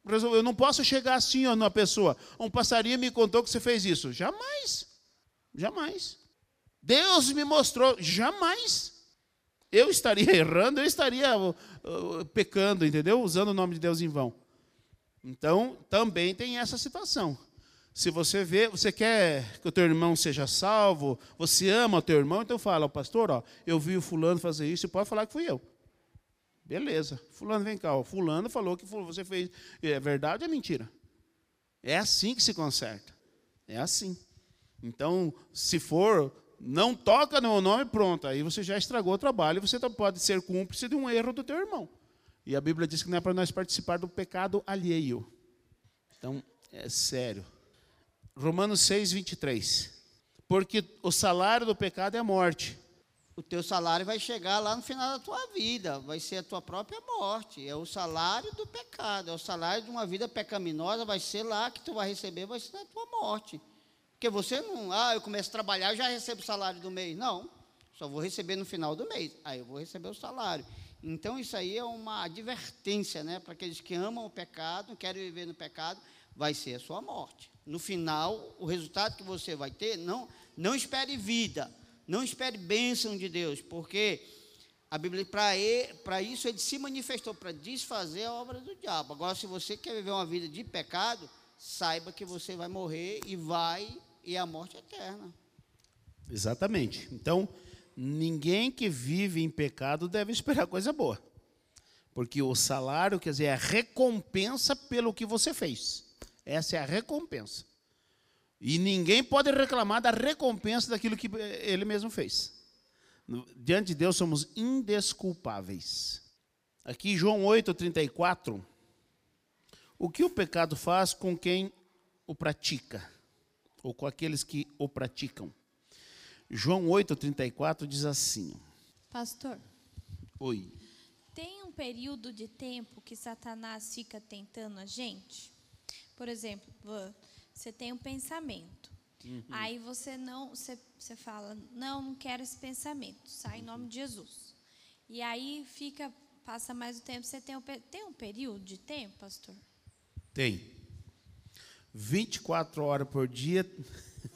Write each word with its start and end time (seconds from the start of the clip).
eu 0.09 0.43
não 0.43 0.55
posso 0.55 0.85
chegar 0.85 1.17
assim 1.17 1.47
ó, 1.47 1.57
numa 1.57 1.71
pessoa. 1.71 2.17
Um 2.39 2.49
passarinho 2.49 2.99
me 2.99 3.11
contou 3.11 3.43
que 3.43 3.51
você 3.51 3.61
fez 3.61 3.85
isso. 3.85 4.13
Jamais. 4.13 4.87
Jamais. 5.55 6.17
Deus 6.81 7.31
me 7.33 7.45
mostrou. 7.45 7.97
Jamais. 7.99 8.96
Eu 9.71 9.91
estaria 9.91 10.31
errando, 10.37 10.81
eu 10.81 10.85
estaria 10.85 11.37
uh, 11.37 11.55
uh, 11.85 12.25
pecando, 12.27 12.87
entendeu? 12.87 13.21
Usando 13.21 13.49
o 13.49 13.55
nome 13.55 13.75
de 13.75 13.81
Deus 13.81 14.01
em 14.01 14.09
vão. 14.09 14.35
Então, 15.23 15.77
também 15.91 16.35
tem 16.35 16.59
essa 16.59 16.79
situação. 16.79 17.37
Se 17.93 18.11
você 18.11 18.45
vê, 18.45 18.69
você 18.69 18.93
quer 18.93 19.59
que 19.61 19.69
o 19.69 19.73
teu 19.73 19.85
irmão 19.85 20.15
seja 20.15 20.47
salvo, 20.47 21.19
você 21.39 21.71
ama 21.71 21.99
o 21.99 22.03
teu 22.03 22.19
irmão, 22.19 22.43
então 22.43 22.59
fala, 22.59 22.89
pastor, 22.89 23.31
ó, 23.31 23.43
eu 23.67 23.81
vi 23.81 23.97
o 23.97 24.03
fulano 24.03 24.39
fazer 24.39 24.71
isso, 24.71 24.87
e 24.87 24.89
pode 24.89 25.09
falar 25.09 25.27
que 25.27 25.33
fui 25.33 25.51
eu. 25.51 25.61
Beleza. 26.67 27.21
Fulano, 27.31 27.65
vem 27.65 27.79
cá. 27.79 27.95
Ó, 27.95 28.03
fulano 28.03 28.51
falou 28.51 28.77
que 28.77 28.85
você 28.85 29.25
fez. 29.25 29.49
É 29.81 30.01
verdade 30.01 30.43
ou 30.43 30.51
é 30.51 30.51
mentira? 30.51 30.91
É 31.83 31.97
assim 31.97 32.35
que 32.35 32.43
se 32.43 32.53
conserta. 32.53 33.15
É 33.69 33.77
assim. 33.79 34.19
Então, 34.83 35.33
se 35.53 35.79
for, 35.79 36.35
não 36.61 36.95
toca 36.95 37.41
no 37.41 37.61
nome, 37.61 37.85
pronto. 37.85 38.27
Aí 38.27 38.43
você 38.43 38.63
já 38.63 38.77
estragou 38.77 39.15
o 39.15 39.19
trabalho 39.19 39.59
e 39.59 39.61
você 39.61 39.79
pode 39.91 40.21
ser 40.21 40.41
cúmplice 40.43 40.89
de 40.89 40.95
um 40.95 41.09
erro 41.09 41.33
do 41.33 41.45
teu 41.45 41.57
irmão. 41.57 41.89
E 42.45 42.55
a 42.55 42.61
Bíblia 42.61 42.87
diz 42.87 43.03
que 43.03 43.11
não 43.11 43.19
é 43.19 43.21
para 43.21 43.35
nós 43.35 43.51
participar 43.51 43.99
do 43.99 44.09
pecado 44.09 44.63
alheio. 44.67 45.27
Então, 46.17 46.43
é 46.73 46.89
sério. 46.89 47.45
Romanos 48.37 48.81
6, 48.83 49.13
23. 49.13 49.93
Porque 50.49 50.85
o 51.03 51.11
salário 51.11 51.67
do 51.67 51.75
pecado 51.75 52.15
é 52.15 52.19
a 52.19 52.25
morte 52.25 52.79
o 53.37 53.43
teu 53.43 53.63
salário 53.63 54.07
vai 54.07 54.19
chegar 54.19 54.59
lá 54.61 54.75
no 54.75 54.81
final 54.81 55.11
da 55.11 55.19
tua 55.19 55.47
vida, 55.49 55.99
vai 56.01 56.19
ser 56.19 56.39
a 56.39 56.43
tua 56.43 56.63
própria 56.63 56.99
morte. 57.03 57.69
É 57.69 57.77
o 57.77 57.85
salário 57.85 58.51
do 58.55 58.67
pecado, 58.67 59.31
é 59.31 59.35
o 59.35 59.39
salário 59.39 59.85
de 59.85 59.91
uma 59.91 60.07
vida 60.07 60.27
pecaminosa, 60.27 61.05
vai 61.05 61.21
ser 61.21 61.43
lá 61.43 61.71
que 61.71 61.83
tu 61.83 61.93
vai 61.93 62.09
receber, 62.09 62.47
vai 62.47 62.59
ser 62.59 62.73
na 62.73 62.87
tua 62.87 63.05
morte. 63.21 63.61
Porque 64.17 64.29
você 64.29 64.61
não, 64.61 64.91
ah, 64.91 65.15
eu 65.15 65.21
começo 65.21 65.49
a 65.51 65.53
trabalhar, 65.53 65.93
eu 65.93 65.97
já 65.97 66.09
recebo 66.09 66.41
o 66.41 66.45
salário 66.45 66.81
do 66.81 66.91
mês. 66.91 67.17
Não, 67.17 67.49
só 67.95 68.09
vou 68.09 68.21
receber 68.21 68.57
no 68.57 68.65
final 68.65 68.97
do 68.97 69.09
mês. 69.09 69.33
Aí 69.45 69.61
eu 69.61 69.65
vou 69.65 69.79
receber 69.79 70.09
o 70.09 70.15
salário. 70.15 70.67
Então 71.03 71.39
isso 71.39 71.57
aí 71.57 71.77
é 71.77 71.85
uma 71.85 72.25
advertência, 72.25 73.23
né, 73.23 73.39
para 73.39 73.53
aqueles 73.53 73.81
que 73.81 73.95
amam 73.95 74.27
o 74.27 74.31
pecado, 74.31 74.97
querem 74.97 75.23
viver 75.23 75.47
no 75.47 75.55
pecado, 75.55 76.01
vai 76.35 76.55
ser 76.55 76.75
a 76.75 76.81
sua 76.81 77.01
morte. 77.01 77.51
No 77.65 77.79
final, 77.79 78.57
o 78.59 78.67
resultado 78.67 79.17
que 79.17 79.23
você 79.23 79.55
vai 79.55 79.71
ter, 79.71 79.97
não, 79.97 80.29
não 80.57 80.75
espere 80.75 81.17
vida 81.17 81.71
não 82.07 82.23
espere 82.23 82.57
bênção 82.57 83.17
de 83.17 83.29
Deus, 83.29 83.61
porque 83.61 84.25
a 84.89 84.97
Bíblia, 84.97 85.27
para 85.27 86.23
isso, 86.23 86.47
ele 86.47 86.59
se 86.59 86.79
manifestou 86.79 87.35
para 87.35 87.51
desfazer 87.51 88.25
a 88.25 88.33
obra 88.33 88.61
do 88.61 88.77
diabo. 88.77 89.13
Agora, 89.13 89.35
se 89.35 89.47
você 89.47 89.77
quer 89.77 89.95
viver 89.95 90.13
uma 90.13 90.25
vida 90.25 90.49
de 90.49 90.63
pecado, 90.63 91.29
saiba 91.59 92.13
que 92.13 92.25
você 92.25 92.55
vai 92.55 92.69
morrer 92.69 93.21
e 93.27 93.35
vai, 93.35 93.89
e 94.27 94.37
a 94.37 94.45
morte 94.45 94.77
eterna. 94.77 95.33
Exatamente. 96.29 97.09
Então, 97.13 97.49
ninguém 97.97 98.71
que 98.73 98.89
vive 98.89 99.41
em 99.41 99.49
pecado 99.49 100.09
deve 100.09 100.33
esperar 100.33 100.67
coisa 100.67 100.93
boa. 100.93 101.23
Porque 102.13 102.43
o 102.43 102.55
salário, 102.55 103.21
quer 103.21 103.31
dizer, 103.31 103.45
é 103.45 103.53
a 103.53 103.57
recompensa 103.57 104.75
pelo 104.75 105.15
que 105.15 105.25
você 105.25 105.55
fez. 105.55 106.05
Essa 106.45 106.77
é 106.77 106.81
a 106.81 106.85
recompensa. 106.85 107.65
E 108.61 108.79
ninguém 108.79 109.23
pode 109.23 109.51
reclamar 109.51 110.03
da 110.03 110.11
recompensa 110.11 110.91
daquilo 110.91 111.17
que 111.17 111.31
ele 111.61 111.85
mesmo 111.85 112.11
fez. 112.11 112.53
Diante 113.57 113.89
de 113.89 113.95
Deus 113.95 114.17
somos 114.17 114.49
indesculpáveis. 114.57 116.23
Aqui 116.85 117.17
João 117.17 117.45
8:34. 117.45 118.65
O 119.99 120.09
que 120.09 120.25
o 120.25 120.31
pecado 120.31 120.75
faz 120.75 121.13
com 121.13 121.37
quem 121.37 121.73
o 122.27 122.35
pratica 122.35 123.16
ou 123.87 123.95
com 123.95 124.05
aqueles 124.05 124.43
que 124.43 124.67
o 124.79 124.89
praticam? 124.89 125.55
João 126.51 126.87
8:34 126.87 127.87
diz 127.87 128.05
assim: 128.05 128.53
Pastor. 129.11 129.61
Oi. 130.41 130.73
Tem 131.33 131.63
um 131.63 131.71
período 131.71 132.33
de 132.33 132.49
tempo 132.49 133.01
que 133.01 133.15
Satanás 133.15 133.95
fica 133.95 134.21
tentando 134.21 134.79
a 134.79 134.87
gente? 134.87 135.53
Por 136.17 136.29
exemplo, 136.29 136.73
você 137.55 137.73
tem 137.73 137.93
um 137.93 137.97
pensamento. 137.97 138.91
Uhum. 139.25 139.45
Aí 139.51 139.79
você 139.79 140.17
não, 140.17 140.49
você, 140.49 140.79
você 140.99 141.15
fala, 141.15 141.57
não, 141.73 142.03
não 142.03 142.15
quero 142.15 142.43
esse 142.43 142.57
pensamento. 142.57 143.29
Sai 143.29 143.61
em 143.61 143.63
nome 143.63 143.89
de 143.89 143.97
Jesus. 143.97 144.55
E 145.09 145.23
aí 145.23 145.65
fica, 145.69 146.13
passa 146.45 146.75
mais 146.75 146.99
o 146.99 147.03
tempo. 147.03 147.25
Você 147.25 147.41
tem 147.41 147.57
um, 147.57 147.63
tem 147.63 148.05
um 148.05 148.13
período 148.13 148.65
de 148.65 148.79
tempo, 148.79 149.17
pastor? 149.19 149.55
Tem. 150.33 150.76
24 151.97 152.85
horas 152.85 153.09
por 153.09 153.27
dia. 153.27 153.65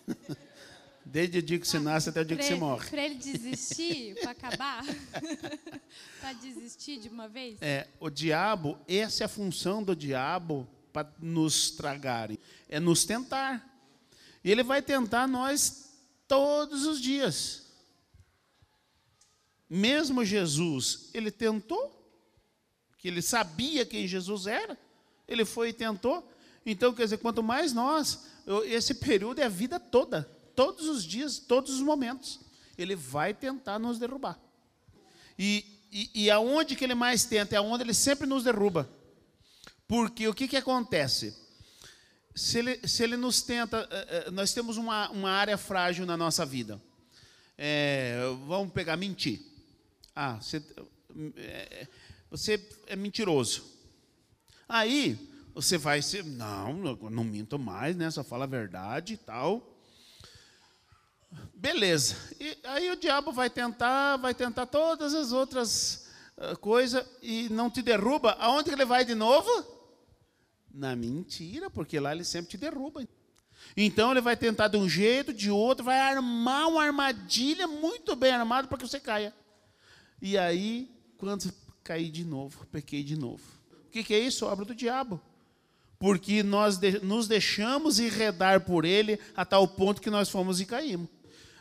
Desde 1.05 1.39
o 1.39 1.43
dia 1.43 1.59
que 1.59 1.67
você 1.67 1.79
nasce 1.79 2.09
até 2.09 2.21
o 2.21 2.25
dia 2.25 2.37
pra 2.37 2.45
que 2.45 2.53
você 2.53 2.59
morre. 2.59 2.89
Para 2.89 3.05
ele 3.05 3.17
desistir, 3.17 4.15
para 4.23 4.31
acabar? 4.31 4.85
para 6.21 6.33
desistir 6.35 7.01
de 7.01 7.09
uma 7.09 7.29
vez? 7.29 7.61
É, 7.61 7.89
o 7.99 8.09
diabo, 8.09 8.79
essa 8.89 9.25
é 9.25 9.27
a 9.27 9.29
função 9.29 9.83
do 9.83 9.95
diabo 9.95 10.67
para 10.93 11.13
nos 11.19 11.71
tragarem, 11.73 12.39
é 12.69 12.81
nos 12.81 13.05
tentar. 13.05 13.67
E 14.43 14.51
ele 14.51 14.63
vai 14.63 14.81
tentar 14.81 15.27
nós 15.27 15.91
todos 16.27 16.87
os 16.87 17.01
dias. 17.01 17.67
Mesmo 19.69 20.25
Jesus, 20.25 21.11
ele 21.13 21.31
tentou, 21.31 21.97
que 22.99 23.09
ele 23.09 23.21
sabia 23.21 23.85
quem 23.85 24.07
Jesus 24.07 24.47
era, 24.47 24.79
ele 25.29 25.45
foi 25.45 25.71
e 25.71 25.73
tentou. 25.73 26.27
Então, 26.65 26.93
quer 26.93 27.05
dizer, 27.05 27.19
quanto 27.19 27.43
mais 27.43 27.73
nós, 27.73 28.27
esse 28.67 28.95
período 28.95 29.41
é 29.41 29.45
a 29.45 29.49
vida 29.49 29.81
toda, 29.81 30.23
todos 30.55 30.87
os 30.87 31.05
dias, 31.05 31.39
todos 31.39 31.75
os 31.75 31.81
momentos, 31.81 32.41
ele 32.77 32.95
vai 32.95 33.33
tentar 33.33 33.79
nos 33.79 33.99
derrubar. 33.99 34.39
E, 35.39 35.65
e, 35.91 36.11
e 36.25 36.31
aonde 36.31 36.77
que 36.77 36.85
ele 36.85 36.95
mais 36.95 37.25
tenta? 37.25 37.55
É 37.55 37.59
aonde 37.59 37.83
ele 37.83 37.95
sempre 37.95 38.27
nos 38.27 38.45
derruba. 38.45 38.89
Porque 39.89 40.29
o 40.29 40.35
que, 40.35 40.47
que 40.47 40.57
acontece? 40.57 41.37
Se 42.35 42.59
ele, 42.59 42.87
se 42.87 43.03
ele 43.03 43.17
nos 43.17 43.43
tenta, 43.43 43.89
eh, 43.91 44.25
eh, 44.27 44.31
nós 44.31 44.53
temos 44.53 44.77
uma, 44.77 45.11
uma 45.11 45.31
área 45.31 45.59
frágil 45.59 46.07
na 46.07 46.17
nossa 46.17 46.47
vida. 46.47 46.81
É, 47.59 48.19
vamos 48.47 48.73
pegar 48.73 48.97
mentir. 48.97 49.41
Ah, 50.15 50.37
você, 50.41 50.63
é, 51.37 51.87
você 52.31 52.69
é 52.87 52.97
mentiroso. 52.97 53.65
Aí 54.69 55.30
você 55.55 55.77
vai 55.77 56.03
ser, 56.03 56.25
não, 56.25 56.75
não 57.11 57.25
minto 57.25 57.59
mais, 57.59 57.97
né? 57.97 58.11
Só 58.11 58.23
fala 58.23 58.45
a 58.45 58.49
verdade 58.49 59.15
e 59.15 59.17
tal. 59.17 59.77
Beleza. 61.55 62.17
E 62.41 62.59
aí 62.65 62.91
o 62.91 62.97
diabo 62.97 63.33
vai 63.33 63.51
tentar, 63.51 64.17
vai 64.17 64.35
tentar 64.35 64.67
todas 64.67 65.15
as 65.15 65.33
outras 65.33 66.09
uh, 66.37 66.59
coisas 66.59 67.05
e 67.23 67.49
não 67.51 67.71
te 67.71 67.83
derruba. 67.83 68.33
Aonde 68.41 68.71
ele 68.71 68.85
vai 68.85 69.05
de 69.05 69.15
novo? 69.15 69.49
Na 70.73 70.97
mentira, 70.97 71.71
porque 71.71 72.01
lá 72.01 72.13
ele 72.13 72.25
sempre 72.25 72.51
te 72.51 72.57
derruba. 72.57 73.07
Então 73.77 74.11
ele 74.11 74.21
vai 74.21 74.37
tentar 74.37 74.69
de 74.69 74.77
um 74.77 74.89
jeito, 74.89 75.33
de 75.33 75.51
outro, 75.51 75.85
vai 75.85 75.99
armar 75.99 76.69
uma 76.69 76.83
armadilha 76.83 77.67
muito 77.67 78.17
bem 78.17 78.33
armada 78.33 78.67
para 78.67 78.79
que 78.79 78.89
você 78.89 78.99
caia. 78.99 79.35
E 80.21 80.37
aí, 80.37 80.91
quando 81.19 81.53
cair 81.83 82.11
de 82.11 82.25
novo, 82.25 82.67
pequei 82.67 83.03
de 83.03 83.17
novo. 83.17 83.43
O 83.87 83.91
que, 83.91 84.05
que 84.05 84.15
é 84.15 84.19
isso? 84.19 84.47
Obra 84.47 84.65
do 84.65 84.75
diabo. 84.75 85.21
Porque 86.01 86.43
nós 86.43 86.79
de, 86.79 86.99
nos 87.01 87.29
deixamos 87.29 88.01
enredar 88.01 88.63
por 88.63 88.87
ele 88.87 89.21
a 89.37 89.45
tal 89.45 89.69
ponto 89.69 90.01
que 90.01 90.09
nós 90.09 90.31
fomos 90.31 90.59
e 90.59 90.65
caímos. 90.65 91.11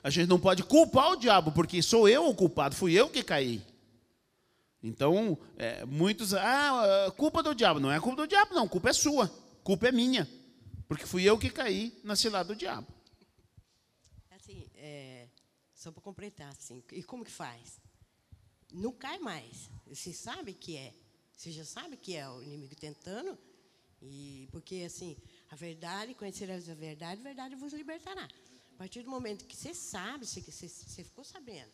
A 0.01 0.09
gente 0.09 0.29
não 0.29 0.39
pode 0.39 0.63
culpar 0.63 1.11
o 1.11 1.17
diabo, 1.17 1.51
porque 1.51 1.83
sou 1.83 2.07
eu 2.07 2.25
o 2.25 2.33
culpado, 2.33 2.73
fui 2.73 2.93
eu 2.93 3.09
que 3.09 3.21
caí. 3.21 3.61
Então, 4.81 5.37
é, 5.57 5.83
muitos, 5.83 6.33
ah, 6.33 7.13
culpa 7.17 7.43
do 7.43 7.53
diabo. 7.53 7.81
Não 7.81 7.91
é 7.91 7.99
culpa 7.99 8.21
do 8.21 8.27
diabo, 8.27 8.55
não, 8.55 8.65
culpa 8.65 8.91
é 8.91 8.93
sua, 8.93 9.27
culpa 9.61 9.89
é 9.89 9.91
minha. 9.91 10.25
Porque 10.87 11.05
fui 11.05 11.23
eu 11.25 11.37
que 11.37 11.49
caí 11.49 11.99
na 12.01 12.15
cilada 12.15 12.53
do 12.53 12.57
diabo. 12.57 12.87
Assim, 14.31 14.65
é, 14.75 15.27
só 15.75 15.91
para 15.91 16.01
completar, 16.01 16.47
assim, 16.57 16.81
e 16.93 17.03
como 17.03 17.25
que 17.25 17.31
faz? 17.31 17.81
Não 18.71 18.93
cai 18.93 19.19
mais. 19.19 19.69
Você 19.85 20.13
sabe 20.13 20.53
que 20.53 20.77
é. 20.77 20.93
Você 21.35 21.51
já 21.51 21.65
sabe 21.65 21.97
que 21.97 22.15
é 22.15 22.29
o 22.29 22.41
inimigo 22.41 22.75
tentando. 22.75 23.37
E 24.01 24.47
porque 24.51 24.83
assim, 24.85 25.17
a 25.49 25.55
verdade, 25.55 26.13
conhecerás 26.13 26.69
a 26.69 26.73
verdade, 26.73 27.21
a 27.21 27.23
verdade 27.23 27.55
vos 27.55 27.73
libertará. 27.73 28.27
A 28.73 28.77
partir 28.77 29.03
do 29.03 29.09
momento 29.09 29.45
que 29.45 29.55
você 29.55 29.73
sabe, 29.73 30.25
você, 30.25 30.41
você, 30.41 30.67
você 30.67 31.03
ficou 31.03 31.23
sabendo. 31.23 31.71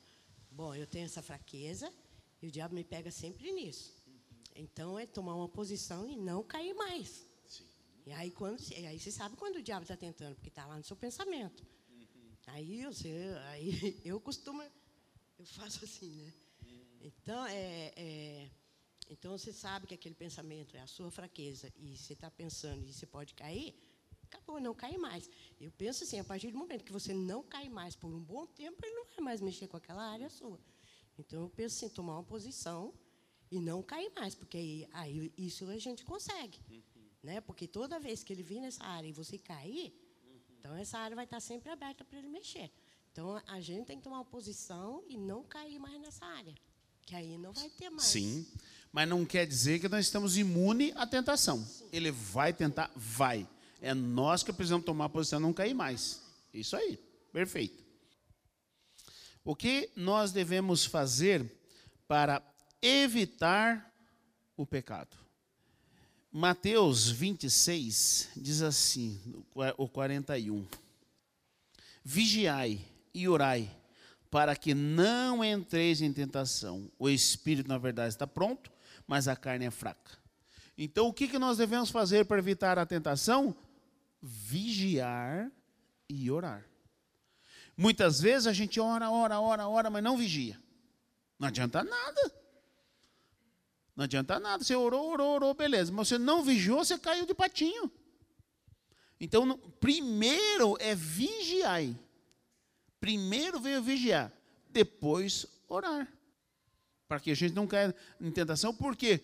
Bom, 0.49 0.73
eu 0.73 0.87
tenho 0.87 1.05
essa 1.05 1.21
fraqueza, 1.21 1.91
e 2.41 2.47
o 2.47 2.51
diabo 2.51 2.73
me 2.73 2.83
pega 2.83 3.11
sempre 3.11 3.51
nisso. 3.51 3.93
Então 4.55 4.97
é 4.97 5.05
tomar 5.05 5.35
uma 5.35 5.49
posição 5.49 6.07
e 6.07 6.15
não 6.15 6.43
cair 6.43 6.73
mais. 6.73 7.25
Sim. 7.45 7.65
E 8.05 8.11
aí, 8.13 8.31
quando, 8.31 8.59
aí 8.87 8.99
você 8.99 9.11
sabe 9.11 9.35
quando 9.35 9.57
o 9.57 9.61
diabo 9.61 9.83
está 9.83 9.97
tentando, 9.97 10.35
porque 10.35 10.49
está 10.49 10.65
lá 10.65 10.77
no 10.77 10.83
seu 10.83 10.95
pensamento. 10.95 11.65
Uhum. 11.89 12.31
Aí, 12.47 12.85
você, 12.85 13.35
aí 13.49 13.99
eu 14.05 14.19
costumo, 14.19 14.61
eu 15.37 15.45
faço 15.45 15.83
assim, 15.83 16.11
né? 16.21 16.33
Uhum. 16.63 16.99
Então, 17.01 17.45
é, 17.47 17.93
é, 17.95 18.49
então 19.07 19.37
você 19.37 19.53
sabe 19.53 19.87
que 19.87 19.93
aquele 19.93 20.15
pensamento 20.15 20.75
é 20.75 20.81
a 20.81 20.87
sua 20.87 21.11
fraqueza 21.11 21.71
e 21.77 21.97
você 21.97 22.13
está 22.13 22.29
pensando 22.29 22.83
e 22.85 22.93
você 22.93 23.05
pode 23.05 23.33
cair, 23.33 23.75
acabou, 24.23 24.59
não 24.59 24.73
cai 24.73 24.97
mais. 24.97 25.29
Eu 25.59 25.71
penso 25.71 26.03
assim, 26.03 26.19
a 26.19 26.23
partir 26.23 26.51
do 26.51 26.57
momento 26.57 26.83
que 26.83 26.91
você 26.91 27.13
não 27.13 27.43
cai 27.43 27.69
mais 27.69 27.95
por 27.95 28.13
um 28.13 28.19
bom 28.23 28.45
tempo, 28.47 28.77
ele 28.83 28.95
não 28.95 29.05
vai 29.05 29.19
mais 29.19 29.41
mexer 29.41 29.67
com 29.67 29.77
aquela 29.77 30.03
área 30.03 30.29
sua. 30.29 30.59
Então 31.17 31.43
eu 31.43 31.49
penso 31.49 31.75
assim, 31.75 31.93
tomar 31.93 32.13
uma 32.13 32.23
posição 32.23 32.93
e 33.51 33.59
não 33.59 33.83
cair 33.83 34.11
mais, 34.15 34.35
porque 34.35 34.57
aí, 34.57 34.87
aí 34.91 35.33
isso 35.37 35.69
a 35.69 35.77
gente 35.77 36.03
consegue. 36.03 36.59
Uhum. 36.69 36.81
Né? 37.23 37.41
Porque 37.41 37.67
toda 37.67 37.99
vez 37.99 38.23
que 38.23 38.33
ele 38.33 38.43
vir 38.43 38.59
nessa 38.59 38.83
área 38.83 39.07
e 39.07 39.13
você 39.13 39.37
cair, 39.37 39.93
Então, 40.59 40.75
essa 40.75 40.97
área 40.97 41.15
vai 41.15 41.25
estar 41.25 41.39
sempre 41.39 41.69
aberta 41.69 42.03
para 42.03 42.17
ele 42.17 42.27
mexer. 42.27 42.71
Então, 43.11 43.39
a 43.45 43.61
gente 43.61 43.85
tem 43.85 43.97
que 43.97 44.03
tomar 44.03 44.17
uma 44.17 44.25
posição 44.25 45.03
e 45.07 45.15
não 45.15 45.43
cair 45.43 45.77
mais 45.77 46.01
nessa 46.01 46.25
área. 46.25 46.55
Que 47.05 47.15
aí 47.15 47.37
não 47.37 47.53
vai 47.53 47.69
ter 47.69 47.91
mais. 47.91 48.07
Sim, 48.07 48.47
mas 48.95 49.09
não 49.09 49.25
quer 49.25 49.45
dizer 49.45 49.81
que 49.81 49.89
nós 49.89 50.05
estamos 50.05 50.37
imunes 50.37 50.95
à 50.95 51.05
tentação. 51.05 51.67
Ele 51.91 52.11
vai 52.11 52.53
tentar? 52.53 52.89
Vai. 52.95 53.45
É 53.81 53.93
nós 53.93 54.41
que 54.41 54.53
precisamos 54.53 54.85
tomar 54.85 55.09
posição 55.09 55.37
não 55.37 55.51
cair 55.51 55.73
mais. 55.73 56.21
Isso 56.53 56.77
aí, 56.77 56.97
perfeito. 57.33 57.83
O 59.43 59.53
que 59.53 59.89
nós 59.97 60.31
devemos 60.31 60.85
fazer 60.85 61.45
para 62.07 62.41
evitar 62.81 63.93
o 64.55 64.65
pecado? 64.65 65.17
Mateus 66.31 67.09
26 67.09 68.29
diz 68.37 68.61
assim, 68.61 69.19
o 69.77 69.89
41. 69.89 70.65
Vigiai 72.01 72.79
e 73.13 73.27
orai, 73.27 73.69
para 74.31 74.55
que 74.55 74.73
não 74.73 75.43
entreis 75.43 76.01
em 76.01 76.13
tentação. 76.13 76.89
O 76.97 77.09
espírito, 77.09 77.67
na 77.67 77.77
verdade, 77.77 78.13
está 78.13 78.25
pronto, 78.25 78.73
mas 79.07 79.27
a 79.27 79.35
carne 79.35 79.65
é 79.65 79.71
fraca. 79.71 80.17
Então, 80.77 81.07
o 81.07 81.13
que, 81.13 81.27
que 81.27 81.39
nós 81.39 81.57
devemos 81.57 81.89
fazer 81.89 82.25
para 82.25 82.37
evitar 82.37 82.77
a 82.77 82.85
tentação? 82.85 83.55
Vigiar 84.21 85.51
e 86.09 86.29
orar. 86.29 86.65
Muitas 87.77 88.19
vezes 88.19 88.47
a 88.47 88.53
gente 88.53 88.79
ora, 88.79 89.09
ora, 89.09 89.39
ora, 89.39 89.67
ora, 89.67 89.89
mas 89.89 90.03
não 90.03 90.17
vigia. 90.17 90.59
Não 91.37 91.47
adianta 91.47 91.83
nada. 91.83 92.31
Não 93.95 94.03
adianta 94.05 94.39
nada. 94.39 94.63
Você 94.63 94.75
orou, 94.75 95.11
orou, 95.11 95.35
orou, 95.35 95.53
beleza. 95.53 95.91
Mas 95.91 96.07
você 96.07 96.17
não 96.17 96.43
vigiou, 96.43 96.83
você 96.83 96.97
caiu 96.97 97.25
de 97.25 97.33
patinho. 97.33 97.91
Então, 99.19 99.57
primeiro 99.79 100.77
é 100.79 100.93
vigiar. 100.93 101.83
Primeiro 102.99 103.59
veio 103.59 103.81
vigiar, 103.81 104.31
depois 104.69 105.45
orar. 105.67 106.11
Para 107.07 107.19
que 107.19 107.31
a 107.31 107.35
gente 107.35 107.53
não 107.53 107.67
caia 107.67 107.95
em 108.19 108.31
tentação, 108.31 108.73
por 108.73 108.95
quê? 108.95 109.21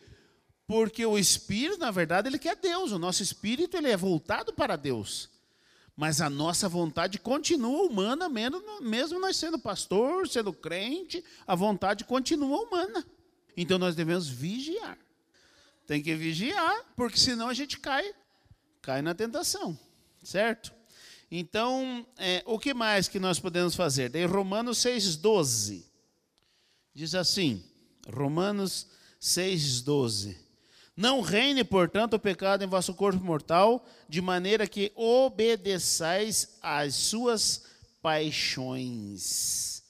Porque 0.67 1.05
o 1.05 1.17
espírito, 1.17 1.79
na 1.79 1.91
verdade, 1.91 2.29
ele 2.29 2.39
quer 2.39 2.55
Deus. 2.55 2.91
O 2.91 2.99
nosso 2.99 3.21
espírito 3.21 3.75
ele 3.75 3.89
é 3.89 3.97
voltado 3.97 4.53
para 4.53 4.75
Deus. 4.75 5.29
Mas 5.95 6.21
a 6.21 6.29
nossa 6.29 6.69
vontade 6.69 7.19
continua 7.19 7.83
humana, 7.83 8.29
mesmo 8.29 9.19
nós 9.19 9.35
sendo 9.37 9.59
pastor, 9.59 10.27
sendo 10.27 10.53
crente, 10.53 11.23
a 11.45 11.55
vontade 11.55 12.05
continua 12.05 12.61
humana. 12.61 13.05
Então 13.55 13.77
nós 13.77 13.95
devemos 13.95 14.29
vigiar. 14.29 14.97
Tem 15.85 16.01
que 16.01 16.15
vigiar, 16.15 16.85
porque 16.95 17.17
senão 17.17 17.49
a 17.49 17.53
gente 17.53 17.77
cai, 17.77 18.13
cai 18.81 19.01
na 19.01 19.13
tentação, 19.13 19.77
certo? 20.23 20.73
Então, 21.29 22.05
é, 22.17 22.41
o 22.45 22.57
que 22.57 22.73
mais 22.73 23.07
que 23.07 23.19
nós 23.19 23.39
podemos 23.39 23.75
fazer? 23.75 24.15
Em 24.15 24.25
Romanos 24.25 24.79
6,12, 24.79 25.83
diz 26.93 27.13
assim, 27.15 27.63
Romanos 28.07 28.87
6,12. 29.21 30.35
Não 30.95 31.21
reine, 31.21 31.63
portanto, 31.63 32.15
o 32.15 32.19
pecado 32.19 32.63
em 32.63 32.67
vosso 32.67 32.93
corpo 32.93 33.23
mortal, 33.23 33.85
de 34.09 34.21
maneira 34.21 34.67
que 34.67 34.91
obedeçais 34.95 36.57
às 36.61 36.95
suas 36.95 37.63
paixões. 38.01 39.83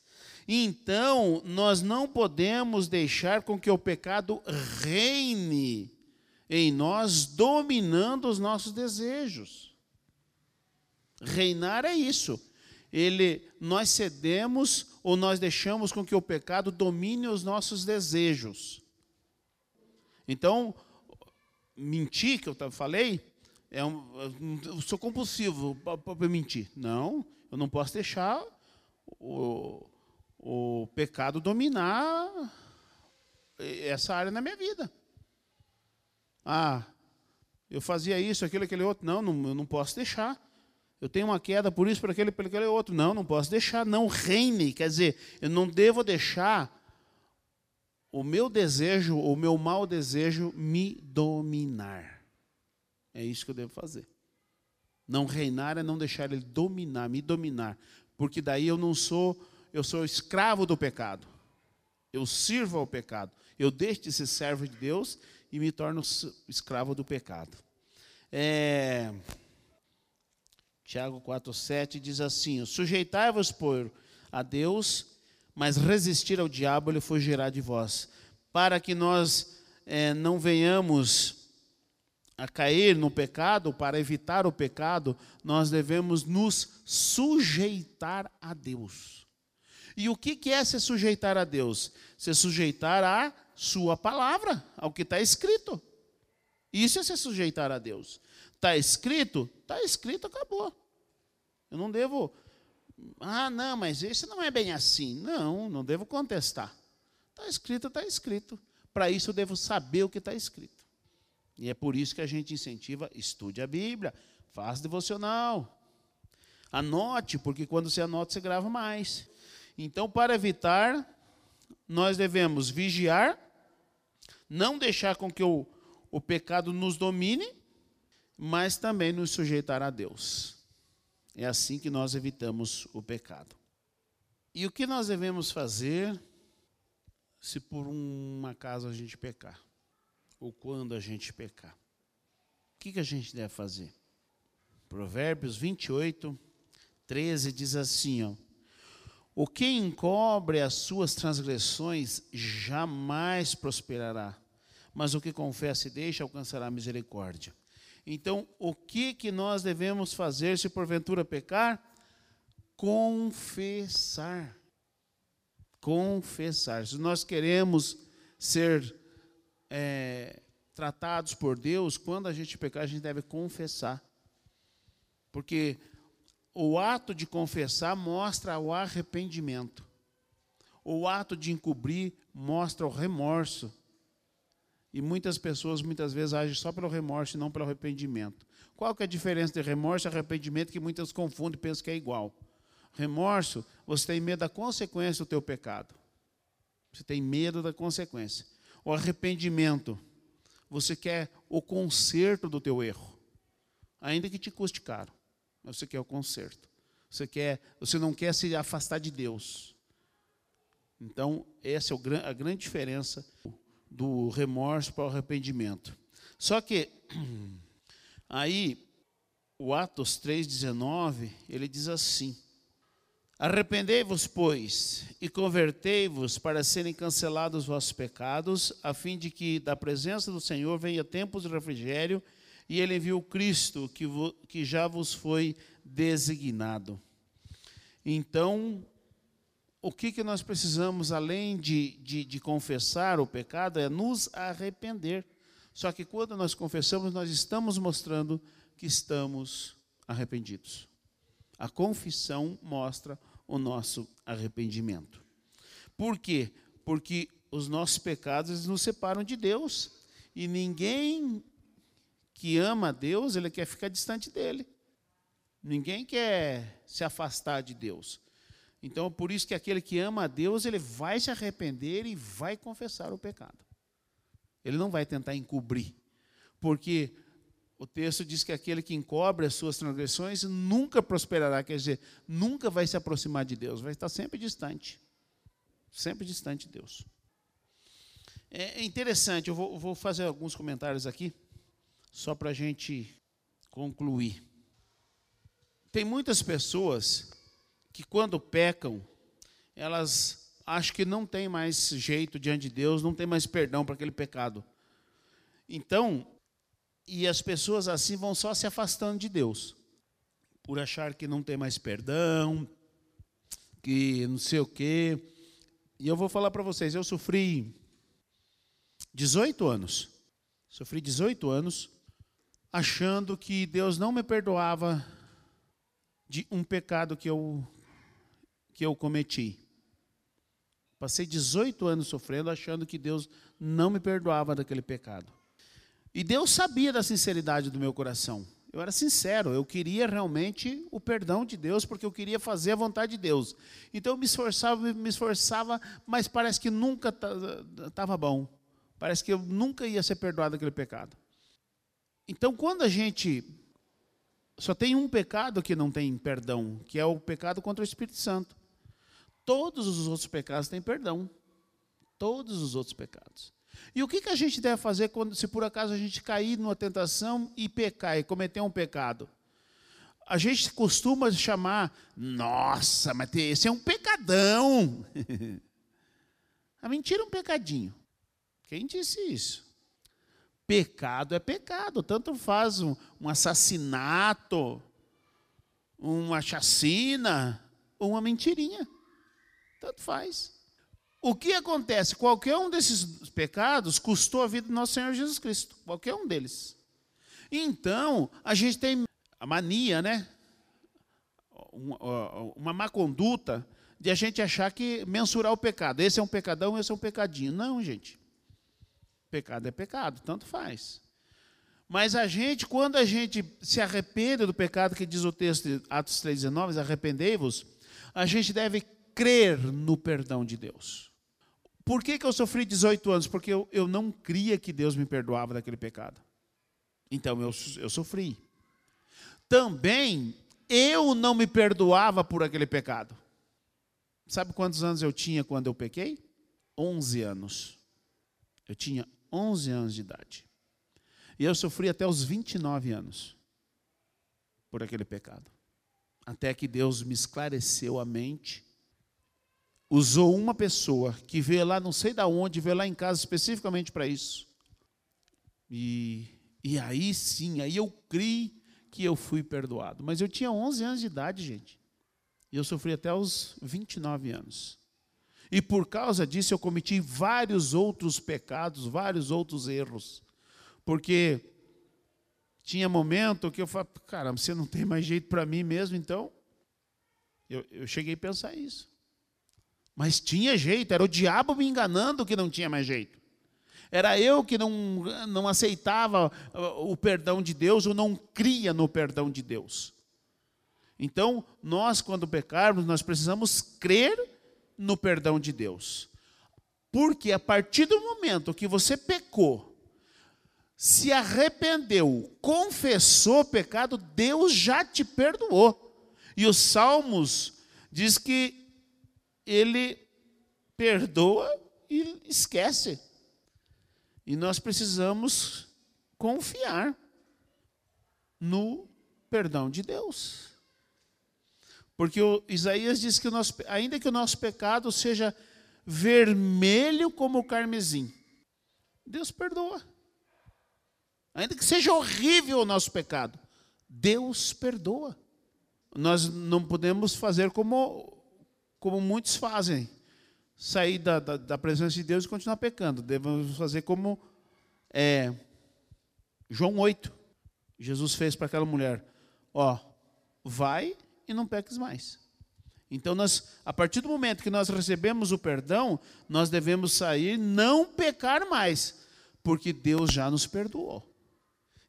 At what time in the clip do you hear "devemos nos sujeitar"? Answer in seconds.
85.69-88.29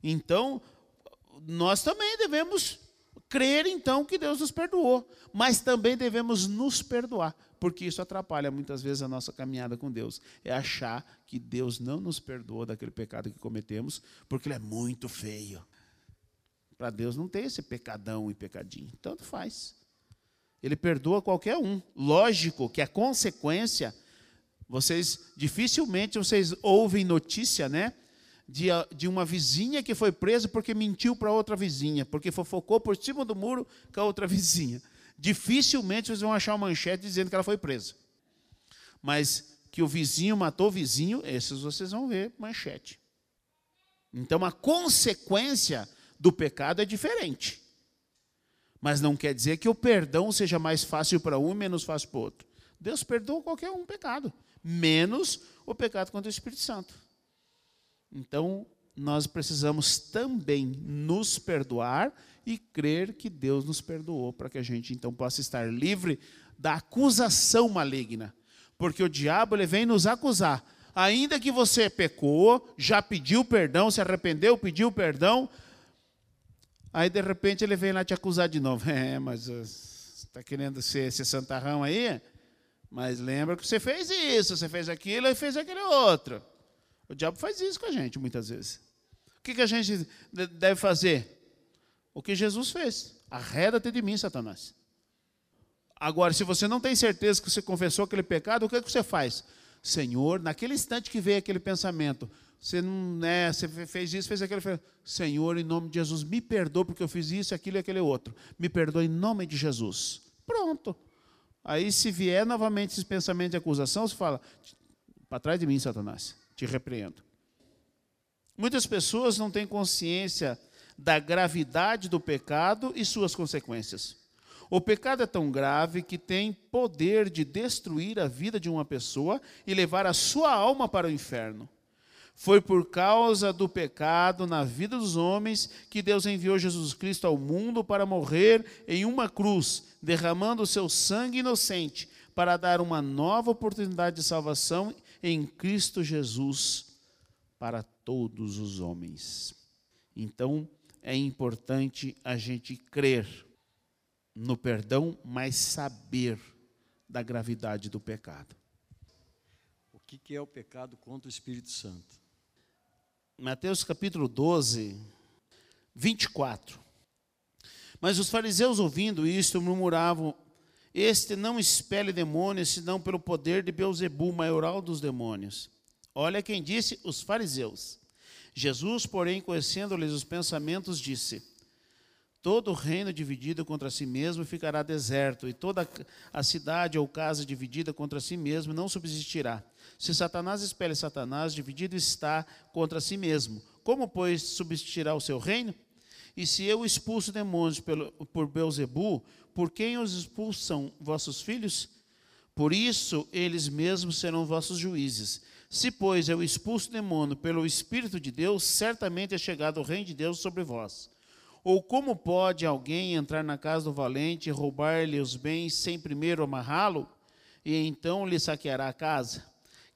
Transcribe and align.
Então, 0.02 0.60
nós 1.46 1.82
também 1.82 2.18
devemos 2.18 2.81
crer 3.32 3.66
então 3.66 4.04
que 4.04 4.18
Deus 4.18 4.40
nos 4.40 4.50
perdoou, 4.50 5.10
mas 5.32 5.58
também 5.62 5.96
devemos 5.96 6.46
nos 6.46 6.82
perdoar, 6.82 7.34
porque 7.58 7.86
isso 7.86 8.02
atrapalha 8.02 8.50
muitas 8.50 8.82
vezes 8.82 9.00
a 9.00 9.08
nossa 9.08 9.32
caminhada 9.32 9.74
com 9.74 9.90
Deus. 9.90 10.20
É 10.44 10.52
achar 10.52 11.02
que 11.26 11.38
Deus 11.38 11.80
não 11.80 11.98
nos 11.98 12.20
perdoou 12.20 12.66
daquele 12.66 12.90
pecado 12.90 13.32
que 13.32 13.38
cometemos, 13.38 14.02
porque 14.28 14.48
ele 14.48 14.56
é 14.56 14.58
muito 14.58 15.08
feio. 15.08 15.64
Para 16.76 16.90
Deus 16.90 17.16
não 17.16 17.26
tem 17.26 17.46
esse 17.46 17.62
pecadão 17.62 18.30
e 18.30 18.34
pecadinho. 18.34 18.92
Tanto 19.00 19.24
faz. 19.24 19.74
Ele 20.62 20.76
perdoa 20.76 21.22
qualquer 21.22 21.56
um. 21.56 21.80
Lógico 21.96 22.68
que 22.68 22.82
a 22.82 22.86
consequência, 22.86 23.94
vocês 24.68 25.32
dificilmente 25.34 26.18
vocês 26.18 26.54
ouvem 26.62 27.02
notícia, 27.02 27.66
né? 27.66 27.94
De, 28.52 28.66
de 28.94 29.08
uma 29.08 29.24
vizinha 29.24 29.82
que 29.82 29.94
foi 29.94 30.12
presa 30.12 30.46
porque 30.46 30.74
mentiu 30.74 31.16
para 31.16 31.32
outra 31.32 31.56
vizinha, 31.56 32.04
porque 32.04 32.30
fofocou 32.30 32.78
por 32.78 32.94
cima 32.94 33.24
do 33.24 33.34
muro 33.34 33.66
com 33.94 34.00
a 34.02 34.04
outra 34.04 34.26
vizinha. 34.28 34.82
Dificilmente 35.18 36.08
vocês 36.08 36.20
vão 36.20 36.34
achar 36.34 36.52
uma 36.52 36.66
manchete 36.66 37.02
dizendo 37.02 37.30
que 37.30 37.34
ela 37.34 37.42
foi 37.42 37.56
presa. 37.56 37.94
Mas 39.00 39.56
que 39.70 39.80
o 39.80 39.88
vizinho 39.88 40.36
matou 40.36 40.68
o 40.68 40.70
vizinho, 40.70 41.22
esses 41.24 41.60
vocês 41.62 41.92
vão 41.92 42.06
ver 42.06 42.30
manchete. 42.38 43.00
Então 44.12 44.44
a 44.44 44.52
consequência 44.52 45.88
do 46.20 46.30
pecado 46.30 46.82
é 46.82 46.84
diferente. 46.84 47.62
Mas 48.82 49.00
não 49.00 49.16
quer 49.16 49.32
dizer 49.32 49.56
que 49.56 49.68
o 49.68 49.74
perdão 49.74 50.30
seja 50.30 50.58
mais 50.58 50.84
fácil 50.84 51.18
para 51.20 51.38
um 51.38 51.52
e 51.52 51.54
menos 51.54 51.84
fácil 51.84 52.10
para 52.10 52.18
o 52.18 52.22
outro. 52.22 52.46
Deus 52.78 53.02
perdoa 53.02 53.42
qualquer 53.42 53.70
um 53.70 53.86
pecado, 53.86 54.30
menos 54.62 55.40
o 55.64 55.74
pecado 55.74 56.12
contra 56.12 56.28
o 56.28 56.30
Espírito 56.30 56.60
Santo. 56.60 56.92
Então, 58.12 58.66
nós 58.96 59.26
precisamos 59.26 59.98
também 59.98 60.66
nos 60.66 61.38
perdoar 61.38 62.12
e 62.44 62.58
crer 62.58 63.14
que 63.14 63.30
Deus 63.30 63.64
nos 63.64 63.80
perdoou, 63.80 64.32
para 64.32 64.50
que 64.50 64.58
a 64.58 64.62
gente 64.62 64.92
então 64.92 65.12
possa 65.12 65.40
estar 65.40 65.72
livre 65.72 66.18
da 66.58 66.74
acusação 66.74 67.68
maligna. 67.68 68.34
Porque 68.76 69.02
o 69.02 69.08
diabo 69.08 69.56
ele 69.56 69.66
vem 69.66 69.86
nos 69.86 70.06
acusar. 70.06 70.64
Ainda 70.94 71.40
que 71.40 71.50
você 71.50 71.88
pecou, 71.88 72.68
já 72.76 73.00
pediu 73.00 73.44
perdão, 73.44 73.90
se 73.90 74.00
arrependeu, 74.00 74.58
pediu 74.58 74.92
perdão, 74.92 75.48
Aí 76.92 77.08
de 77.08 77.22
repente 77.22 77.64
ele 77.64 77.74
vem 77.74 77.92
lá 77.92 78.04
te 78.04 78.12
acusar 78.12 78.48
de 78.48 78.60
novo. 78.60 78.84
É, 78.92 79.18
mas 79.18 79.48
está 79.48 80.40
uh, 80.40 80.44
querendo 80.44 80.82
ser 80.82 81.08
esse 81.08 81.24
santarrão 81.24 81.82
aí? 81.82 82.20
Mas 82.90 83.18
lembra 83.18 83.56
que 83.56 83.66
você 83.66 83.80
fez 83.80 84.10
isso, 84.10 84.56
você 84.56 84.68
fez 84.68 84.88
aquilo 84.88 85.26
e 85.26 85.34
fez 85.34 85.56
aquele 85.56 85.80
outro. 85.80 86.42
O 87.08 87.14
diabo 87.14 87.38
faz 87.38 87.60
isso 87.60 87.78
com 87.78 87.86
a 87.86 87.92
gente 87.92 88.18
muitas 88.18 88.48
vezes. 88.48 88.80
O 89.38 89.42
que, 89.42 89.54
que 89.54 89.62
a 89.62 89.66
gente 89.66 90.06
deve 90.32 90.76
fazer? 90.76 91.42
O 92.14 92.22
que 92.22 92.34
Jesus 92.34 92.70
fez. 92.70 93.16
Arreda-te 93.30 93.90
de 93.90 94.02
mim, 94.02 94.16
Satanás. 94.16 94.74
Agora, 95.96 96.32
se 96.32 96.44
você 96.44 96.66
não 96.66 96.80
tem 96.80 96.94
certeza 96.96 97.40
que 97.40 97.50
você 97.50 97.62
confessou 97.62 98.04
aquele 98.04 98.22
pecado, 98.22 98.66
o 98.66 98.68
que, 98.68 98.80
que 98.82 98.90
você 98.90 99.02
faz? 99.02 99.44
Senhor, 99.82 100.40
naquele 100.40 100.74
instante 100.74 101.10
que 101.10 101.20
veio 101.20 101.38
aquele 101.38 101.58
pensamento, 101.58 102.30
você 102.60 102.80
não, 102.80 103.16
né, 103.16 103.52
você 103.52 103.68
fez 103.86 104.14
isso, 104.14 104.28
fez 104.28 104.40
aquilo, 104.42 104.60
fez... 104.60 104.78
Senhor, 105.04 105.58
em 105.58 105.64
nome 105.64 105.88
de 105.88 105.94
Jesus, 105.94 106.22
me 106.22 106.40
perdoa 106.40 106.84
porque 106.84 107.02
eu 107.02 107.08
fiz 107.08 107.32
isso, 107.32 107.54
aquilo 107.54 107.76
e 107.76 107.80
aquele 107.80 107.98
outro. 107.98 108.34
Me 108.56 108.68
perdoa 108.68 109.04
em 109.04 109.08
nome 109.08 109.46
de 109.46 109.56
Jesus. 109.56 110.22
Pronto. 110.46 110.94
Aí, 111.64 111.90
se 111.90 112.10
vier 112.10 112.46
novamente 112.46 112.92
esse 112.92 113.04
pensamento 113.04 113.52
de 113.52 113.56
acusação, 113.56 114.06
você 114.06 114.14
fala: 114.14 114.40
para 115.28 115.40
trás 115.40 115.58
de 115.58 115.66
mim, 115.66 115.78
Satanás, 115.78 116.36
te 116.62 116.66
repreendo. 116.66 117.24
Muitas 118.56 118.86
pessoas 118.86 119.36
não 119.36 119.50
têm 119.50 119.66
consciência 119.66 120.56
da 120.96 121.18
gravidade 121.18 122.08
do 122.08 122.20
pecado 122.20 122.92
e 122.94 123.04
suas 123.04 123.34
consequências. 123.34 124.16
O 124.70 124.80
pecado 124.80 125.24
é 125.24 125.26
tão 125.26 125.50
grave 125.50 126.02
que 126.02 126.16
tem 126.16 126.52
poder 126.52 127.28
de 127.28 127.44
destruir 127.44 128.20
a 128.20 128.28
vida 128.28 128.60
de 128.60 128.70
uma 128.70 128.84
pessoa 128.84 129.42
e 129.66 129.74
levar 129.74 130.06
a 130.06 130.12
sua 130.12 130.52
alma 130.52 130.88
para 130.88 131.08
o 131.08 131.10
inferno. 131.10 131.68
Foi 132.34 132.60
por 132.60 132.88
causa 132.88 133.52
do 133.52 133.68
pecado 133.68 134.46
na 134.46 134.62
vida 134.62 134.96
dos 134.96 135.16
homens 135.16 135.68
que 135.90 136.00
Deus 136.00 136.26
enviou 136.26 136.58
Jesus 136.58 136.94
Cristo 136.94 137.26
ao 137.26 137.36
mundo 137.36 137.82
para 137.82 138.06
morrer 138.06 138.64
em 138.86 139.04
uma 139.04 139.28
cruz, 139.28 139.82
derramando 140.00 140.62
o 140.62 140.66
seu 140.66 140.88
sangue 140.88 141.38
inocente 141.38 142.08
para 142.34 142.56
dar 142.56 142.80
uma 142.80 143.02
nova 143.02 143.50
oportunidade 143.50 144.16
de 144.16 144.22
salvação 144.22 144.94
em 145.22 145.46
Cristo 145.46 146.02
Jesus 146.02 146.98
para 147.58 147.82
todos 147.82 148.58
os 148.58 148.80
homens. 148.80 149.54
Então, 150.16 150.68
é 151.02 151.14
importante 151.14 152.16
a 152.24 152.36
gente 152.36 152.76
crer 152.76 153.46
no 154.34 154.56
perdão, 154.56 155.16
mas 155.24 155.56
saber 155.56 156.40
da 157.08 157.22
gravidade 157.22 157.88
do 157.88 158.00
pecado. 158.00 158.56
O 159.92 160.00
que 160.00 160.34
é 160.34 160.40
o 160.40 160.46
pecado 160.46 160.96
contra 160.96 161.28
o 161.28 161.30
Espírito 161.30 161.70
Santo? 161.70 162.20
Mateus 163.38 163.82
capítulo 163.82 164.28
12, 164.28 165.00
24. 165.94 166.80
Mas 168.00 168.18
os 168.18 168.28
fariseus, 168.28 168.78
ouvindo 168.78 169.26
isto, 169.26 169.60
murmuravam: 169.60 170.34
Este 170.94 171.34
não 171.34 171.58
expele 171.58 172.12
demônios, 172.12 172.68
senão 172.68 173.00
pelo 173.00 173.18
poder 173.18 173.62
de 173.62 173.72
Beuzebu, 173.72 174.32
maioral 174.32 174.82
dos 174.82 175.00
demônios. 175.00 175.70
Olha 176.14 176.42
quem 176.42 176.62
disse: 176.62 177.00
os 177.02 177.22
fariseus. 177.22 177.98
Jesus, 178.54 179.06
porém, 179.06 179.40
conhecendo-lhes 179.40 180.12
os 180.12 180.24
pensamentos, 180.24 181.00
disse: 181.00 181.42
Todo 182.42 182.74
reino 182.74 183.10
dividido 183.10 183.64
contra 183.64 183.90
si 183.90 184.04
mesmo 184.04 184.44
ficará 184.44 184.82
deserto, 184.82 185.48
e 185.48 185.54
toda 185.54 185.88
a 186.30 186.42
cidade 186.42 186.98
ou 186.98 187.08
casa 187.08 187.46
dividida 187.46 187.94
contra 187.94 188.20
si 188.20 188.36
mesmo 188.36 188.74
não 188.74 188.88
subsistirá. 188.88 189.64
Se 189.98 190.14
Satanás 190.14 190.60
espelha 190.60 190.94
Satanás, 190.94 191.54
dividido 191.54 191.96
está 191.96 192.44
contra 192.72 193.00
si 193.00 193.16
mesmo. 193.16 193.62
Como, 193.82 194.06
pois, 194.06 194.42
subsistirá 194.42 195.14
o 195.14 195.20
seu 195.20 195.38
reino? 195.38 195.74
E 196.36 196.46
se 196.46 196.64
eu 196.64 196.84
expulso 196.84 197.30
demônios 197.30 197.80
pelo, 197.80 198.10
por 198.26 198.46
Beuzebu, 198.46 199.22
por 199.54 199.70
quem 199.70 199.98
os 199.98 200.14
expulsam 200.14 200.92
vossos 201.00 201.40
filhos? 201.40 201.88
Por 202.54 202.72
isso 202.72 203.26
eles 203.32 203.68
mesmos 203.68 204.18
serão 204.18 204.44
vossos 204.44 204.78
juízes. 204.78 205.42
Se, 205.68 205.90
pois, 205.90 206.28
eu 206.28 206.42
expulso 206.42 206.90
demônio 206.90 207.34
pelo 207.34 207.64
Espírito 207.64 208.20
de 208.20 208.30
Deus, 208.30 208.62
certamente 208.62 209.34
é 209.34 209.38
chegado 209.38 209.80
o 209.80 209.82
reino 209.82 210.04
de 210.04 210.14
Deus 210.14 210.38
sobre 210.38 210.62
vós. 210.62 211.08
Ou 211.64 211.82
como 211.82 212.14
pode 212.14 212.66
alguém 212.66 213.14
entrar 213.14 213.42
na 213.42 213.56
casa 213.56 213.84
do 213.84 213.92
valente 213.92 214.48
e 214.48 214.52
roubar-lhe 214.52 215.18
os 215.20 215.34
bens 215.34 215.74
sem 215.74 215.98
primeiro 215.98 216.42
amarrá-lo, 216.42 217.08
e 217.64 217.74
então 217.86 218.26
lhe 218.26 218.38
saqueará 218.38 218.88
a 218.88 218.92
casa? 218.92 219.44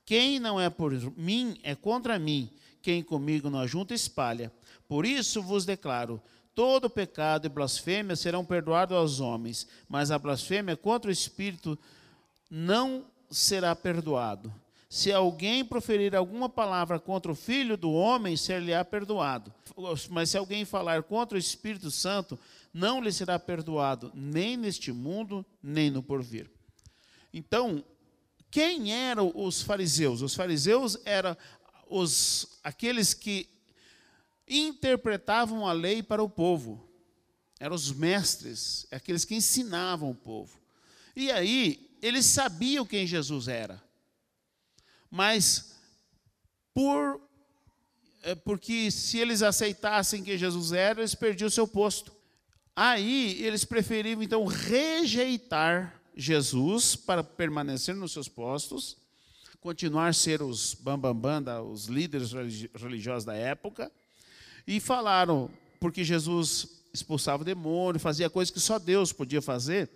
Quem 0.04 0.38
não 0.38 0.60
é 0.60 0.70
por 0.70 0.92
mim 1.16 1.58
é 1.62 1.74
contra 1.74 2.18
mim. 2.18 2.48
Quem 2.80 3.02
comigo 3.02 3.50
não 3.50 3.58
ajunta, 3.58 3.92
espalha. 3.92 4.52
Por 4.88 5.04
isso 5.04 5.42
vos 5.42 5.64
declaro: 5.64 6.22
todo 6.56 6.88
pecado 6.88 7.44
e 7.44 7.50
blasfêmia 7.50 8.16
serão 8.16 8.42
perdoados 8.42 8.96
aos 8.96 9.20
homens, 9.20 9.68
mas 9.86 10.10
a 10.10 10.18
blasfêmia 10.18 10.74
contra 10.74 11.10
o 11.10 11.12
Espírito 11.12 11.78
não 12.50 13.04
será 13.30 13.76
perdoado. 13.76 14.50
Se 14.88 15.12
alguém 15.12 15.62
proferir 15.62 16.16
alguma 16.16 16.48
palavra 16.48 16.98
contra 16.98 17.30
o 17.30 17.34
Filho 17.34 17.76
do 17.76 17.92
homem, 17.92 18.38
ser-lhe-á 18.38 18.82
perdoado. 18.86 19.52
Mas 20.08 20.30
se 20.30 20.38
alguém 20.38 20.64
falar 20.64 21.02
contra 21.02 21.36
o 21.36 21.38
Espírito 21.38 21.90
Santo, 21.90 22.38
não 22.72 23.02
lhe 23.02 23.12
será 23.12 23.38
perdoado, 23.38 24.10
nem 24.14 24.56
neste 24.56 24.90
mundo, 24.92 25.44
nem 25.62 25.90
no 25.90 26.02
porvir. 26.02 26.50
Então, 27.34 27.84
quem 28.50 28.94
eram 28.94 29.30
os 29.34 29.60
fariseus? 29.60 30.22
Os 30.22 30.34
fariseus 30.34 30.96
eram 31.04 31.36
os, 31.86 32.58
aqueles 32.64 33.12
que 33.12 33.46
interpretavam 34.48 35.66
a 35.66 35.72
lei 35.72 36.02
para 36.02 36.22
o 36.22 36.28
povo. 36.28 36.86
Eram 37.58 37.74
os 37.74 37.92
mestres, 37.92 38.86
aqueles 38.90 39.24
que 39.24 39.34
ensinavam 39.34 40.10
o 40.10 40.14
povo. 40.14 40.58
E 41.14 41.30
aí, 41.30 41.96
eles 42.02 42.26
sabiam 42.26 42.84
quem 42.84 43.06
Jesus 43.06 43.48
era. 43.48 43.82
Mas, 45.10 45.74
por, 46.74 47.20
é, 48.22 48.34
porque 48.34 48.90
se 48.90 49.18
eles 49.18 49.42
aceitassem 49.42 50.22
quem 50.22 50.36
Jesus 50.36 50.72
era, 50.72 51.00
eles 51.00 51.14
perdiam 51.14 51.48
o 51.48 51.50
seu 51.50 51.66
posto. 51.66 52.12
Aí, 52.74 53.42
eles 53.42 53.64
preferiam, 53.64 54.22
então, 54.22 54.44
rejeitar 54.44 55.98
Jesus 56.14 56.94
para 56.94 57.24
permanecer 57.24 57.94
nos 57.94 58.12
seus 58.12 58.28
postos, 58.28 58.98
continuar 59.60 60.08
a 60.08 60.12
ser 60.12 60.42
os 60.42 60.74
bambambam, 60.74 61.42
bam, 61.42 61.42
bam, 61.42 61.70
os 61.70 61.86
líderes 61.86 62.32
religiosos 62.74 63.24
da 63.24 63.34
época, 63.34 63.90
e 64.66 64.80
falaram, 64.80 65.50
porque 65.78 66.02
Jesus 66.02 66.68
expulsava 66.92 67.42
o 67.42 67.44
demônio, 67.44 68.00
fazia 68.00 68.28
coisas 68.28 68.52
que 68.52 68.60
só 68.60 68.78
Deus 68.78 69.12
podia 69.12 69.40
fazer. 69.40 69.90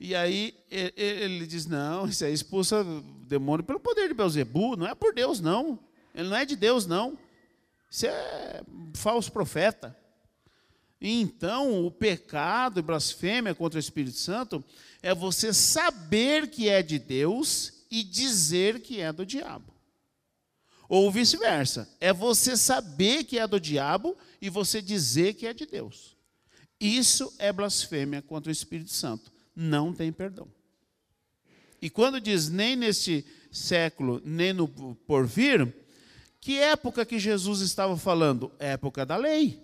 E 0.00 0.14
aí 0.14 0.54
ele 0.96 1.46
diz: 1.46 1.66
Não, 1.66 2.06
isso 2.06 2.24
aí 2.24 2.32
expulsa 2.32 2.82
o 2.82 3.00
demônio 3.26 3.64
pelo 3.64 3.80
poder 3.80 4.08
de 4.08 4.14
Beuzebu, 4.14 4.76
não 4.76 4.86
é 4.86 4.94
por 4.94 5.12
Deus, 5.12 5.40
não. 5.40 5.78
Ele 6.14 6.28
não 6.28 6.36
é 6.36 6.44
de 6.44 6.56
Deus, 6.56 6.86
não. 6.86 7.18
Isso 7.90 8.06
é 8.06 8.62
falso 8.94 9.30
profeta. 9.32 9.96
Então, 11.00 11.84
o 11.86 11.90
pecado 11.90 12.80
e 12.80 12.82
blasfêmia 12.82 13.54
contra 13.54 13.76
o 13.76 13.80
Espírito 13.80 14.16
Santo 14.16 14.64
é 15.00 15.14
você 15.14 15.52
saber 15.52 16.48
que 16.48 16.68
é 16.68 16.82
de 16.82 16.98
Deus 16.98 17.84
e 17.90 18.02
dizer 18.02 18.80
que 18.80 19.00
é 19.00 19.12
do 19.12 19.24
diabo. 19.24 19.72
Ou 20.88 21.10
vice-versa. 21.10 21.88
É 22.00 22.12
você 22.12 22.56
saber 22.56 23.24
que 23.24 23.38
é 23.38 23.46
do 23.46 23.60
diabo 23.60 24.16
e 24.40 24.48
você 24.48 24.80
dizer 24.80 25.34
que 25.34 25.46
é 25.46 25.52
de 25.52 25.66
Deus. 25.66 26.16
Isso 26.80 27.32
é 27.38 27.52
blasfêmia 27.52 28.22
contra 28.22 28.48
o 28.48 28.52
Espírito 28.52 28.92
Santo. 28.92 29.30
Não 29.54 29.92
tem 29.92 30.10
perdão. 30.12 30.48
E 31.82 31.90
quando 31.90 32.20
diz 32.20 32.48
nem 32.48 32.74
neste 32.74 33.24
século, 33.52 34.22
nem 34.24 34.52
no 34.52 34.68
porvir, 34.68 35.72
que 36.40 36.58
época 36.58 37.04
que 37.04 37.18
Jesus 37.18 37.60
estava 37.60 37.96
falando? 37.96 38.50
Época 38.58 39.04
da 39.04 39.16
lei. 39.16 39.62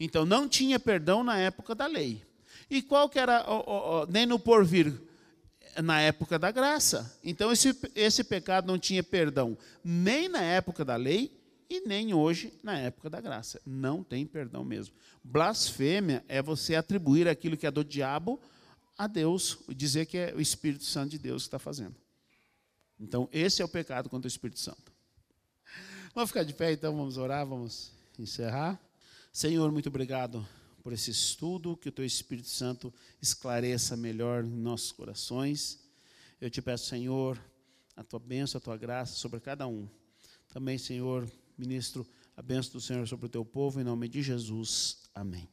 Então 0.00 0.24
não 0.24 0.48
tinha 0.48 0.80
perdão 0.80 1.22
na 1.22 1.36
época 1.38 1.74
da 1.74 1.86
lei. 1.86 2.22
E 2.70 2.80
qual 2.80 3.08
que 3.08 3.18
era, 3.18 3.44
nem 4.08 4.24
no 4.24 4.38
porvir? 4.38 4.92
Na 5.80 6.00
época 6.00 6.38
da 6.38 6.50
graça. 6.50 7.18
Então, 7.22 7.52
esse, 7.52 7.74
esse 7.94 8.24
pecado 8.24 8.66
não 8.66 8.78
tinha 8.78 9.02
perdão 9.02 9.56
nem 9.82 10.28
na 10.28 10.42
época 10.42 10.84
da 10.84 10.96
lei 10.96 11.40
e 11.70 11.80
nem 11.86 12.12
hoje 12.12 12.52
na 12.62 12.78
época 12.78 13.08
da 13.08 13.20
graça. 13.20 13.60
Não 13.64 14.02
tem 14.02 14.26
perdão 14.26 14.64
mesmo. 14.64 14.94
Blasfêmia 15.24 16.24
é 16.28 16.42
você 16.42 16.74
atribuir 16.74 17.28
aquilo 17.28 17.56
que 17.56 17.66
é 17.66 17.70
do 17.70 17.84
diabo 17.84 18.40
a 18.98 19.06
Deus, 19.06 19.58
dizer 19.68 20.06
que 20.06 20.18
é 20.18 20.34
o 20.34 20.40
Espírito 20.40 20.84
Santo 20.84 21.10
de 21.10 21.18
Deus 21.18 21.44
que 21.44 21.48
está 21.48 21.58
fazendo. 21.58 21.94
Então, 23.00 23.28
esse 23.32 23.62
é 23.62 23.64
o 23.64 23.68
pecado 23.68 24.08
contra 24.08 24.26
o 24.26 24.28
Espírito 24.28 24.60
Santo. 24.60 24.92
Vamos 26.14 26.30
ficar 26.30 26.44
de 26.44 26.52
pé, 26.52 26.72
então, 26.72 26.94
vamos 26.94 27.16
orar, 27.16 27.46
vamos 27.46 27.92
encerrar. 28.18 28.78
Senhor, 29.32 29.72
muito 29.72 29.88
obrigado 29.88 30.46
por 30.82 30.92
esse 30.92 31.10
estudo, 31.10 31.76
que 31.76 31.88
o 31.88 31.92
teu 31.92 32.04
Espírito 32.04 32.48
Santo 32.48 32.92
esclareça 33.20 33.96
melhor 33.96 34.42
nossos 34.42 34.90
corações. 34.90 35.78
Eu 36.40 36.50
te 36.50 36.60
peço, 36.60 36.86
Senhor, 36.86 37.38
a 37.96 38.02
tua 38.02 38.18
bênção, 38.18 38.58
a 38.58 38.60
tua 38.60 38.76
graça 38.76 39.14
sobre 39.14 39.38
cada 39.38 39.66
um. 39.66 39.88
Também, 40.48 40.76
Senhor, 40.76 41.30
ministro, 41.56 42.06
a 42.36 42.42
bênção 42.42 42.72
do 42.72 42.80
Senhor 42.80 43.06
sobre 43.06 43.26
o 43.26 43.28
teu 43.28 43.44
povo, 43.44 43.80
em 43.80 43.84
nome 43.84 44.08
de 44.08 44.22
Jesus. 44.22 44.98
Amém. 45.14 45.48